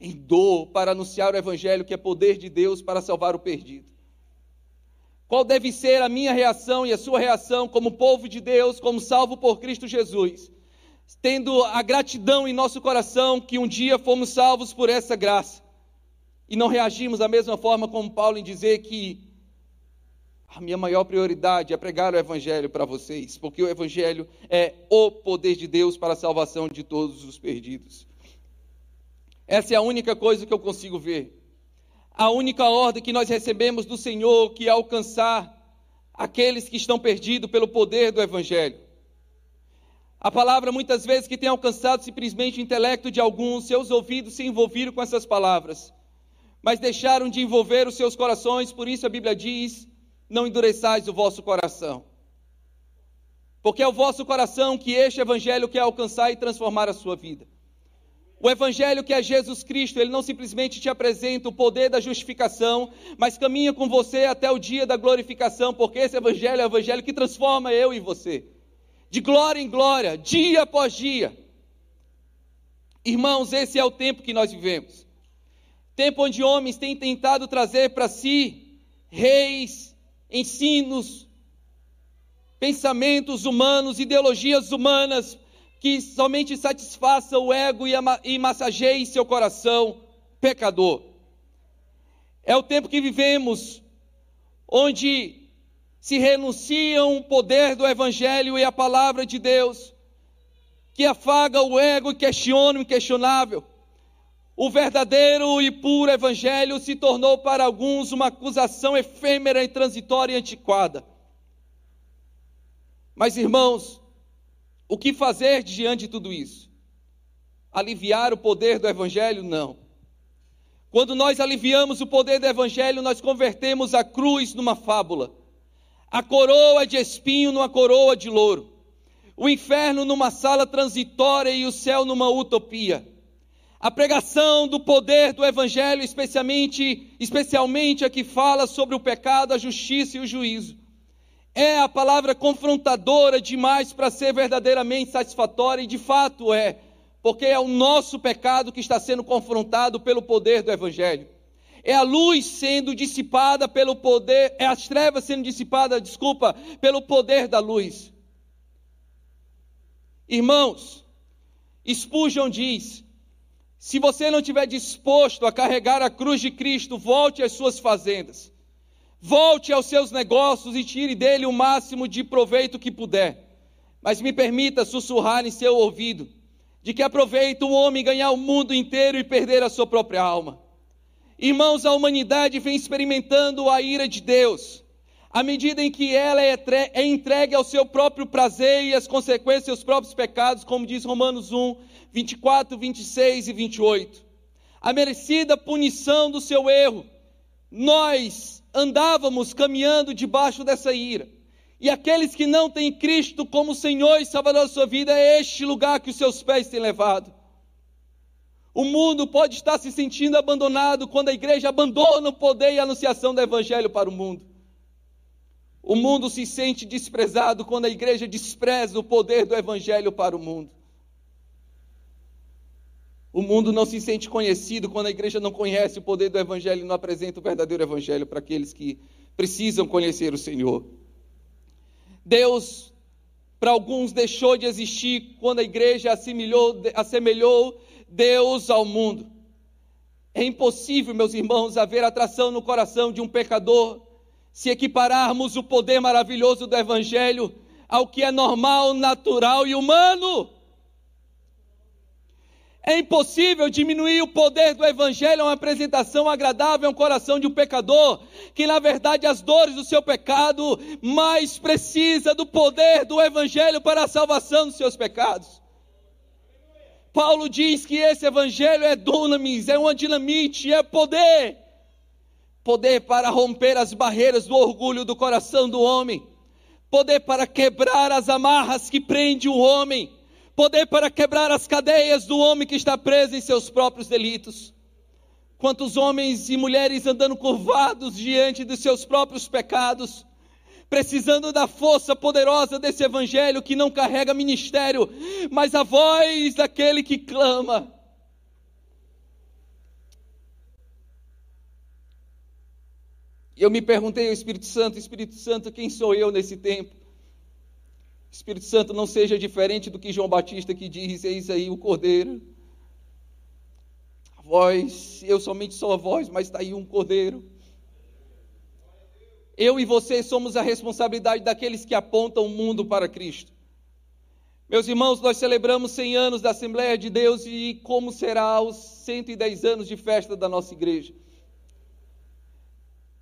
em 0.00 0.12
dor 0.12 0.68
para 0.68 0.92
anunciar 0.92 1.34
o 1.34 1.36
Evangelho, 1.36 1.84
que 1.84 1.94
é 1.94 1.96
poder 1.96 2.36
de 2.38 2.48
Deus 2.48 2.80
para 2.80 3.02
salvar 3.02 3.34
o 3.34 3.40
perdido. 3.40 3.92
Qual 5.26 5.42
deve 5.42 5.72
ser 5.72 6.00
a 6.02 6.08
minha 6.08 6.32
reação 6.32 6.86
e 6.86 6.92
a 6.92 6.98
sua 6.98 7.18
reação 7.18 7.66
como 7.66 7.92
povo 7.92 8.28
de 8.28 8.40
Deus, 8.40 8.78
como 8.78 9.00
salvo 9.00 9.36
por 9.36 9.58
Cristo 9.58 9.88
Jesus? 9.88 10.52
Tendo 11.20 11.64
a 11.64 11.82
gratidão 11.82 12.46
em 12.46 12.52
nosso 12.52 12.80
coração 12.80 13.40
que 13.40 13.58
um 13.58 13.66
dia 13.66 13.98
fomos 13.98 14.28
salvos 14.28 14.72
por 14.72 14.88
essa 14.88 15.16
graça 15.16 15.63
e 16.48 16.56
não 16.56 16.68
reagimos 16.68 17.18
da 17.18 17.28
mesma 17.28 17.56
forma 17.56 17.88
como 17.88 18.10
Paulo 18.10 18.36
em 18.36 18.42
dizer 18.42 18.78
que 18.78 19.20
a 20.46 20.60
minha 20.60 20.76
maior 20.76 21.04
prioridade 21.04 21.72
é 21.72 21.76
pregar 21.76 22.14
o 22.14 22.16
Evangelho 22.16 22.70
para 22.70 22.84
vocês, 22.84 23.36
porque 23.36 23.62
o 23.62 23.68
Evangelho 23.68 24.28
é 24.48 24.74
o 24.88 25.10
poder 25.10 25.56
de 25.56 25.66
Deus 25.66 25.96
para 25.96 26.12
a 26.12 26.16
salvação 26.16 26.68
de 26.68 26.84
todos 26.84 27.24
os 27.24 27.38
perdidos. 27.38 28.06
Essa 29.46 29.74
é 29.74 29.76
a 29.76 29.82
única 29.82 30.14
coisa 30.14 30.46
que 30.46 30.54
eu 30.54 30.58
consigo 30.58 30.98
ver. 30.98 31.40
A 32.12 32.30
única 32.30 32.64
ordem 32.68 33.02
que 33.02 33.12
nós 33.12 33.28
recebemos 33.28 33.84
do 33.84 33.96
Senhor 33.96 34.50
que 34.50 34.68
é 34.68 34.70
alcançar 34.70 35.52
aqueles 36.12 36.68
que 36.68 36.76
estão 36.76 36.98
perdidos 36.98 37.50
pelo 37.50 37.66
poder 37.66 38.12
do 38.12 38.22
Evangelho. 38.22 38.78
A 40.20 40.30
palavra 40.30 40.70
muitas 40.70 41.04
vezes 41.04 41.26
que 41.26 41.36
tem 41.36 41.48
alcançado 41.48 42.04
simplesmente 42.04 42.60
o 42.60 42.62
intelecto 42.62 43.10
de 43.10 43.20
alguns, 43.20 43.66
seus 43.66 43.90
ouvidos 43.90 44.34
se 44.34 44.44
envolveram 44.44 44.92
com 44.92 45.02
essas 45.02 45.26
palavras 45.26 45.92
mas 46.64 46.80
deixaram 46.80 47.28
de 47.28 47.42
envolver 47.42 47.86
os 47.86 47.94
seus 47.94 48.16
corações, 48.16 48.72
por 48.72 48.88
isso 48.88 49.04
a 49.04 49.10
Bíblia 49.10 49.36
diz: 49.36 49.86
não 50.30 50.46
endureçais 50.46 51.06
o 51.06 51.12
vosso 51.12 51.42
coração. 51.42 52.06
Porque 53.62 53.82
é 53.82 53.86
o 53.86 53.92
vosso 53.92 54.24
coração 54.24 54.78
que 54.78 54.92
este 54.92 55.20
evangelho 55.20 55.68
quer 55.68 55.80
alcançar 55.80 56.30
e 56.32 56.36
transformar 56.36 56.88
a 56.88 56.94
sua 56.94 57.16
vida. 57.16 57.46
O 58.40 58.50
evangelho 58.50 59.04
que 59.04 59.12
é 59.12 59.22
Jesus 59.22 59.62
Cristo, 59.62 60.00
ele 60.00 60.10
não 60.10 60.22
simplesmente 60.22 60.80
te 60.80 60.88
apresenta 60.88 61.50
o 61.50 61.52
poder 61.52 61.90
da 61.90 62.00
justificação, 62.00 62.90
mas 63.18 63.36
caminha 63.36 63.72
com 63.74 63.86
você 63.86 64.24
até 64.24 64.50
o 64.50 64.58
dia 64.58 64.86
da 64.86 64.96
glorificação, 64.96 65.74
porque 65.74 65.98
esse 65.98 66.16
evangelho 66.16 66.62
é 66.62 66.64
o 66.64 66.68
evangelho 66.68 67.02
que 67.02 67.12
transforma 67.12 67.74
eu 67.74 67.92
e 67.92 68.00
você. 68.00 68.42
De 69.10 69.20
glória 69.20 69.60
em 69.60 69.68
glória, 69.68 70.16
dia 70.16 70.62
após 70.62 70.94
dia. 70.94 71.36
Irmãos, 73.04 73.52
esse 73.52 73.78
é 73.78 73.84
o 73.84 73.90
tempo 73.90 74.22
que 74.22 74.32
nós 74.32 74.50
vivemos. 74.50 75.03
Tempo 75.96 76.24
onde 76.24 76.42
homens 76.42 76.76
têm 76.76 76.96
tentado 76.96 77.46
trazer 77.46 77.90
para 77.90 78.08
si 78.08 78.80
reis, 79.08 79.96
ensinos, 80.28 81.28
pensamentos 82.58 83.44
humanos, 83.44 84.00
ideologias 84.00 84.72
humanas 84.72 85.38
que 85.78 86.00
somente 86.00 86.56
satisfaçam 86.56 87.46
o 87.46 87.52
ego 87.52 87.84
e 88.24 88.38
massageiem 88.38 89.04
seu 89.04 89.24
coração 89.24 90.00
pecador. 90.40 91.02
É 92.42 92.56
o 92.56 92.62
tempo 92.62 92.88
que 92.88 93.00
vivemos, 93.00 93.82
onde 94.66 95.48
se 96.00 96.18
renunciam 96.18 97.18
o 97.18 97.22
poder 97.22 97.76
do 97.76 97.86
Evangelho 97.86 98.58
e 98.58 98.64
a 98.64 98.72
palavra 98.72 99.24
de 99.24 99.38
Deus, 99.38 99.94
que 100.92 101.04
afaga 101.04 101.62
o 101.62 101.78
ego 101.78 102.10
e 102.10 102.16
questiona 102.16 102.78
o 102.78 102.82
inquestionável 102.82 103.62
o 104.56 104.70
verdadeiro 104.70 105.60
e 105.60 105.70
puro 105.70 106.10
evangelho 106.10 106.78
se 106.78 106.94
tornou 106.94 107.38
para 107.38 107.64
alguns 107.64 108.12
uma 108.12 108.26
acusação 108.26 108.96
efêmera 108.96 109.64
e 109.64 109.68
transitória 109.68 110.34
e 110.34 110.36
antiquada. 110.36 111.04
Mas, 113.14 113.36
irmãos, 113.36 114.00
o 114.88 114.96
que 114.96 115.12
fazer 115.12 115.62
diante 115.62 116.00
de 116.00 116.08
tudo 116.08 116.32
isso? 116.32 116.70
Aliviar 117.72 118.32
o 118.32 118.36
poder 118.36 118.78
do 118.78 118.88
evangelho? 118.88 119.42
Não. 119.42 119.76
Quando 120.88 121.16
nós 121.16 121.40
aliviamos 121.40 122.00
o 122.00 122.06
poder 122.06 122.38
do 122.38 122.46
evangelho, 122.46 123.02
nós 123.02 123.20
convertemos 123.20 123.94
a 123.94 124.04
cruz 124.04 124.54
numa 124.54 124.76
fábula, 124.76 125.34
a 126.08 126.22
coroa 126.22 126.86
de 126.86 126.96
espinho 126.96 127.50
numa 127.50 127.68
coroa 127.68 128.16
de 128.16 128.30
louro, 128.30 128.72
o 129.36 129.48
inferno 129.48 130.04
numa 130.04 130.30
sala 130.30 130.64
transitória 130.64 131.50
e 131.50 131.66
o 131.66 131.72
céu 131.72 132.04
numa 132.04 132.30
utopia. 132.30 133.13
A 133.84 133.90
pregação 133.90 134.66
do 134.66 134.80
poder 134.80 135.34
do 135.34 135.44
Evangelho, 135.44 136.02
especialmente, 136.02 137.14
especialmente 137.20 138.02
a 138.02 138.08
que 138.08 138.24
fala 138.24 138.66
sobre 138.66 138.94
o 138.94 138.98
pecado, 138.98 139.52
a 139.52 139.58
justiça 139.58 140.16
e 140.16 140.20
o 140.20 140.26
juízo, 140.26 140.78
é 141.54 141.80
a 141.80 141.86
palavra 141.86 142.34
confrontadora 142.34 143.42
demais 143.42 143.92
para 143.92 144.10
ser 144.10 144.32
verdadeiramente 144.32 145.10
satisfatória, 145.10 145.82
e 145.82 145.86
de 145.86 145.98
fato 145.98 146.50
é, 146.50 146.78
porque 147.22 147.44
é 147.44 147.58
o 147.60 147.68
nosso 147.68 148.18
pecado 148.18 148.72
que 148.72 148.80
está 148.80 148.98
sendo 148.98 149.22
confrontado 149.22 150.00
pelo 150.00 150.22
poder 150.22 150.62
do 150.62 150.72
Evangelho. 150.72 151.28
É 151.82 151.92
a 151.92 152.00
luz 152.00 152.46
sendo 152.46 152.94
dissipada 152.94 153.68
pelo 153.68 153.96
poder, 153.96 154.56
é 154.58 154.64
as 154.64 154.88
trevas 154.88 155.24
sendo 155.24 155.42
dissipadas, 155.42 156.00
desculpa, 156.00 156.56
pelo 156.80 157.02
poder 157.02 157.48
da 157.48 157.58
luz. 157.58 158.10
Irmãos, 160.26 161.04
Spurgeon 161.86 162.48
diz 162.48 163.03
se 163.84 163.98
você 163.98 164.30
não 164.30 164.38
estiver 164.38 164.66
disposto 164.66 165.44
a 165.44 165.52
carregar 165.52 166.00
a 166.00 166.08
cruz 166.08 166.40
de 166.40 166.50
Cristo, 166.50 166.96
volte 166.96 167.42
às 167.42 167.52
suas 167.52 167.78
fazendas. 167.78 168.50
Volte 169.20 169.74
aos 169.74 169.84
seus 169.84 170.10
negócios 170.10 170.74
e 170.74 170.82
tire 170.82 171.14
dele 171.14 171.44
o 171.44 171.52
máximo 171.52 172.08
de 172.08 172.24
proveito 172.24 172.78
que 172.78 172.90
puder. 172.90 173.46
Mas 174.00 174.22
me 174.22 174.32
permita 174.32 174.86
sussurrar 174.86 175.44
em 175.44 175.50
seu 175.50 175.76
ouvido 175.76 176.26
de 176.82 176.94
que 176.94 177.02
aproveita 177.02 177.66
o 177.66 177.72
homem 177.72 178.02
ganhar 178.02 178.30
o 178.30 178.38
mundo 178.38 178.72
inteiro 178.72 179.18
e 179.18 179.22
perder 179.22 179.62
a 179.62 179.68
sua 179.68 179.86
própria 179.86 180.22
alma. 180.22 180.58
Irmãos, 181.38 181.84
a 181.84 181.92
humanidade 181.92 182.58
vem 182.60 182.76
experimentando 182.76 183.68
a 183.68 183.82
ira 183.82 184.08
de 184.08 184.22
Deus 184.22 184.82
à 185.34 185.42
medida 185.42 185.82
em 185.82 185.90
que 185.90 186.14
ela 186.14 186.40
é, 186.40 186.56
é 186.92 187.04
entregue 187.04 187.56
ao 187.56 187.64
seu 187.64 187.84
próprio 187.84 188.24
prazer 188.24 188.84
e 188.84 188.94
as 188.94 189.08
consequências 189.08 189.64
dos 189.64 189.64
seus 189.64 189.84
próprios 189.84 190.14
pecados, 190.14 190.62
como 190.62 190.86
diz 190.86 191.04
Romanos 191.04 191.50
1, 191.50 191.76
24, 192.14 192.78
26 192.78 193.48
e 193.48 193.52
28. 193.52 194.24
A 194.80 194.92
merecida 194.92 195.56
punição 195.56 196.30
do 196.30 196.40
seu 196.40 196.70
erro. 196.70 197.04
Nós 197.68 198.62
andávamos 198.72 199.52
caminhando 199.52 200.14
debaixo 200.14 200.62
dessa 200.62 200.92
ira. 200.92 201.28
E 201.80 201.90
aqueles 201.90 202.32
que 202.32 202.46
não 202.46 202.70
têm 202.70 202.92
Cristo 202.92 203.44
como 203.44 203.74
Senhor 203.74 204.20
e 204.20 204.26
Salvador 204.26 204.62
da 204.62 204.68
sua 204.68 204.86
vida, 204.86 205.12
é 205.12 205.40
este 205.40 205.64
lugar 205.64 205.98
que 205.98 206.10
os 206.10 206.16
seus 206.16 206.40
pés 206.40 206.68
têm 206.68 206.78
levado. 206.78 207.34
O 208.72 208.84
mundo 208.84 209.26
pode 209.26 209.56
estar 209.56 209.76
se 209.76 209.90
sentindo 209.90 210.36
abandonado 210.36 211.08
quando 211.08 211.30
a 211.30 211.34
igreja 211.34 211.68
abandona 211.68 212.28
o 212.28 212.32
poder 212.32 212.74
e 212.74 212.78
a 212.78 212.84
anunciação 212.84 213.34
do 213.34 213.40
Evangelho 213.40 213.90
para 213.90 214.08
o 214.08 214.12
mundo. 214.12 214.46
O 215.82 215.96
mundo 215.96 216.30
se 216.30 216.46
sente 216.46 216.86
desprezado 216.86 217.64
quando 217.64 217.86
a 217.86 217.90
igreja 217.90 218.28
despreza 218.28 218.96
o 219.00 219.02
poder 219.02 219.46
do 219.46 219.54
Evangelho 219.56 220.12
para 220.12 220.36
o 220.36 220.38
mundo. 220.38 220.70
O 223.34 223.42
mundo 223.42 223.72
não 223.72 223.84
se 223.84 224.00
sente 224.00 224.30
conhecido 224.30 224.88
quando 224.88 225.06
a 225.08 225.10
igreja 225.10 225.40
não 225.40 225.50
conhece 225.50 225.98
o 225.98 226.02
poder 226.02 226.28
do 226.28 226.38
Evangelho 226.38 226.82
e 226.82 226.84
não 226.84 226.94
apresenta 226.94 227.40
o 227.40 227.42
verdadeiro 227.42 227.82
Evangelho 227.82 228.24
para 228.24 228.38
aqueles 228.38 228.72
que 228.72 228.96
precisam 229.36 229.88
conhecer 229.88 230.32
o 230.32 230.38
Senhor. 230.38 230.84
Deus, 232.24 232.92
para 233.58 233.72
alguns, 233.72 234.12
deixou 234.12 234.56
de 234.56 234.66
existir 234.66 235.34
quando 235.40 235.58
a 235.58 235.64
igreja 235.64 236.12
assimilou, 236.12 236.80
assemelhou 236.94 237.80
Deus 238.08 238.70
ao 238.70 238.84
mundo. 238.84 239.26
É 240.32 240.44
impossível, 240.44 241.12
meus 241.12 241.34
irmãos, 241.34 241.76
haver 241.76 242.04
atração 242.04 242.52
no 242.52 242.62
coração 242.62 243.10
de 243.10 243.20
um 243.20 243.26
pecador 243.26 244.00
se 244.52 244.70
equipararmos 244.70 245.56
o 245.56 245.64
poder 245.64 245.98
maravilhoso 245.98 246.68
do 246.68 246.76
Evangelho 246.76 247.52
ao 247.88 248.06
que 248.06 248.22
é 248.22 248.30
normal, 248.30 248.94
natural 248.94 249.66
e 249.66 249.74
humano. 249.74 250.50
É 252.86 252.98
impossível 252.98 253.70
diminuir 253.70 254.20
o 254.20 254.28
poder 254.28 254.74
do 254.74 254.84
Evangelho 254.84 255.40
a 255.40 255.44
uma 255.46 255.52
apresentação 255.52 256.28
agradável 256.28 256.86
ao 256.86 256.94
coração 256.94 257.40
de 257.40 257.46
um 257.46 257.50
pecador, 257.50 258.20
que 258.54 258.66
na 258.66 258.78
verdade 258.78 259.26
as 259.26 259.40
dores 259.40 259.74
do 259.74 259.82
seu 259.82 260.02
pecado 260.02 260.78
mais 261.00 261.58
precisa 261.58 262.34
do 262.34 262.44
poder 262.44 263.06
do 263.06 263.18
Evangelho 263.22 263.80
para 263.80 264.04
a 264.04 264.08
salvação 264.08 264.66
dos 264.66 264.76
seus 264.76 264.96
pecados. 264.96 265.62
Paulo 267.10 267.48
diz 267.48 267.86
que 267.86 267.96
esse 267.96 268.26
Evangelho 268.26 268.84
é 268.84 268.94
dunamis, 268.94 269.70
é 269.70 269.78
uma 269.78 269.94
dinamite, 269.94 270.70
é 270.70 270.82
poder. 270.82 271.56
Poder 272.62 273.00
para 273.00 273.30
romper 273.30 273.78
as 273.78 273.94
barreiras 273.94 274.46
do 274.46 274.54
orgulho 274.54 275.06
do 275.06 275.16
coração 275.16 275.70
do 275.70 275.80
homem. 275.80 276.22
Poder 276.90 277.20
para 277.20 277.46
quebrar 277.46 278.12
as 278.12 278.28
amarras 278.28 278.90
que 278.90 279.00
prende 279.00 279.48
o 279.48 279.56
homem 279.56 280.12
poder 280.54 280.86
para 280.86 281.10
quebrar 281.10 281.50
as 281.50 281.66
cadeias 281.66 282.26
do 282.26 282.38
homem 282.38 282.66
que 282.66 282.76
está 282.76 282.96
preso 282.96 283.34
em 283.34 283.40
seus 283.40 283.68
próprios 283.68 284.08
delitos. 284.08 284.72
Quantos 285.58 285.96
homens 285.96 286.48
e 286.50 286.56
mulheres 286.56 287.06
andando 287.06 287.36
curvados 287.36 288.16
diante 288.16 288.64
dos 288.64 288.80
seus 288.80 289.04
próprios 289.04 289.48
pecados, 289.48 290.26
precisando 290.88 291.52
da 291.52 291.66
força 291.66 292.14
poderosa 292.14 292.78
desse 292.78 293.02
evangelho 293.02 293.62
que 293.62 293.74
não 293.74 293.90
carrega 293.90 294.34
ministério, 294.34 295.08
mas 295.50 295.74
a 295.74 295.82
voz 295.82 296.54
daquele 296.54 297.02
que 297.02 297.18
clama. 297.18 297.92
Eu 303.56 303.70
me 303.70 303.80
perguntei 303.80 304.26
ao 304.26 304.32
Espírito 304.32 304.66
Santo, 304.66 304.98
Espírito 304.98 305.34
Santo, 305.34 305.72
quem 305.72 305.88
sou 305.88 306.14
eu 306.14 306.30
nesse 306.30 306.56
tempo? 306.56 307.03
Espírito 308.34 308.66
Santo 308.66 308.92
não 308.92 309.06
seja 309.06 309.38
diferente 309.38 309.88
do 309.88 309.96
que 309.96 310.12
João 310.12 310.28
Batista 310.28 310.74
que 310.74 310.88
diz: 310.88 311.22
Eis 311.22 311.48
aí 311.48 311.70
o 311.70 311.78
cordeiro. 311.78 312.42
A 314.36 314.42
voz, 314.42 315.22
eu 315.22 315.38
somente 315.38 315.72
sou 315.72 315.92
a 315.92 315.96
voz, 315.96 316.28
mas 316.28 316.48
está 316.48 316.58
aí 316.58 316.74
um 316.74 316.84
cordeiro. 316.84 317.44
Eu 319.56 319.78
e 319.78 319.84
você 319.84 320.20
somos 320.20 320.56
a 320.56 320.62
responsabilidade 320.62 321.44
daqueles 321.44 321.84
que 321.84 321.94
apontam 321.94 322.46
o 322.46 322.48
mundo 322.48 322.84
para 322.84 323.08
Cristo. 323.08 323.52
Meus 324.68 324.88
irmãos, 324.88 325.20
nós 325.20 325.36
celebramos 325.36 325.92
100 325.92 326.16
anos 326.16 326.42
da 326.42 326.50
Assembleia 326.50 326.98
de 326.98 327.10
Deus 327.10 327.46
e 327.46 327.80
como 327.84 328.10
será 328.10 328.60
os 328.60 328.74
110 328.74 329.64
anos 329.64 329.86
de 329.86 329.96
festa 329.96 330.36
da 330.36 330.48
nossa 330.48 330.74
igreja. 330.74 331.14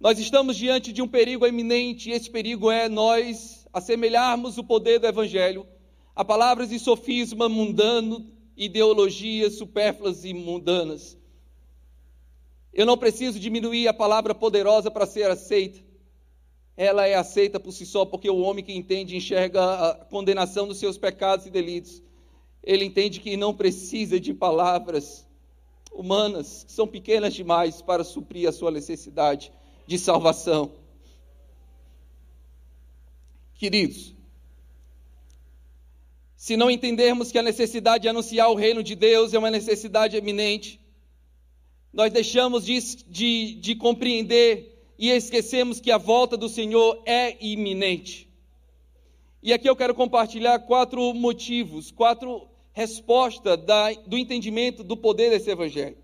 Nós 0.00 0.18
estamos 0.18 0.56
diante 0.56 0.90
de 0.90 1.02
um 1.02 1.06
perigo 1.06 1.46
iminente 1.46 2.08
e 2.08 2.14
esse 2.14 2.30
perigo 2.30 2.70
é 2.70 2.88
nós 2.88 3.61
assemelharmos 3.72 4.58
o 4.58 4.64
poder 4.64 4.98
do 4.98 5.06
Evangelho 5.06 5.66
a 6.14 6.24
palavras 6.24 6.68
de 6.68 6.78
sofisma 6.78 7.48
mundano, 7.48 8.30
ideologias 8.56 9.54
supérfluas 9.54 10.24
e 10.24 10.34
mundanas. 10.34 11.18
Eu 12.72 12.86
não 12.86 12.98
preciso 12.98 13.38
diminuir 13.38 13.88
a 13.88 13.94
palavra 13.94 14.34
poderosa 14.34 14.90
para 14.90 15.06
ser 15.06 15.30
aceita. 15.30 15.80
Ela 16.76 17.06
é 17.06 17.14
aceita 17.14 17.60
por 17.60 17.72
si 17.72 17.84
só, 17.84 18.04
porque 18.04 18.30
o 18.30 18.38
homem 18.38 18.64
que 18.64 18.72
entende 18.72 19.16
enxerga 19.16 19.62
a 19.62 19.94
condenação 20.06 20.66
dos 20.66 20.78
seus 20.78 20.96
pecados 20.96 21.46
e 21.46 21.50
delitos. 21.50 22.02
Ele 22.62 22.84
entende 22.84 23.20
que 23.20 23.36
não 23.36 23.54
precisa 23.54 24.18
de 24.18 24.32
palavras 24.32 25.26
humanas, 25.92 26.64
que 26.64 26.72
são 26.72 26.86
pequenas 26.86 27.34
demais 27.34 27.82
para 27.82 28.04
suprir 28.04 28.48
a 28.48 28.52
sua 28.52 28.70
necessidade 28.70 29.52
de 29.86 29.98
salvação. 29.98 30.81
Queridos, 33.62 34.12
se 36.34 36.56
não 36.56 36.68
entendermos 36.68 37.30
que 37.30 37.38
a 37.38 37.44
necessidade 37.44 38.02
de 38.02 38.08
anunciar 38.08 38.50
o 38.50 38.56
reino 38.56 38.82
de 38.82 38.96
Deus 38.96 39.32
é 39.32 39.38
uma 39.38 39.52
necessidade 39.52 40.16
eminente, 40.16 40.80
nós 41.92 42.12
deixamos 42.12 42.66
de, 42.66 42.80
de, 43.06 43.54
de 43.54 43.76
compreender 43.76 44.84
e 44.98 45.10
esquecemos 45.10 45.78
que 45.78 45.92
a 45.92 45.96
volta 45.96 46.36
do 46.36 46.48
Senhor 46.48 47.04
é 47.06 47.36
iminente. 47.40 48.28
E 49.40 49.52
aqui 49.52 49.70
eu 49.70 49.76
quero 49.76 49.94
compartilhar 49.94 50.58
quatro 50.58 51.14
motivos, 51.14 51.92
quatro 51.92 52.48
respostas 52.72 53.58
da, 53.58 53.92
do 53.92 54.18
entendimento 54.18 54.82
do 54.82 54.96
poder 54.96 55.30
desse 55.30 55.48
evangelho. 55.48 55.98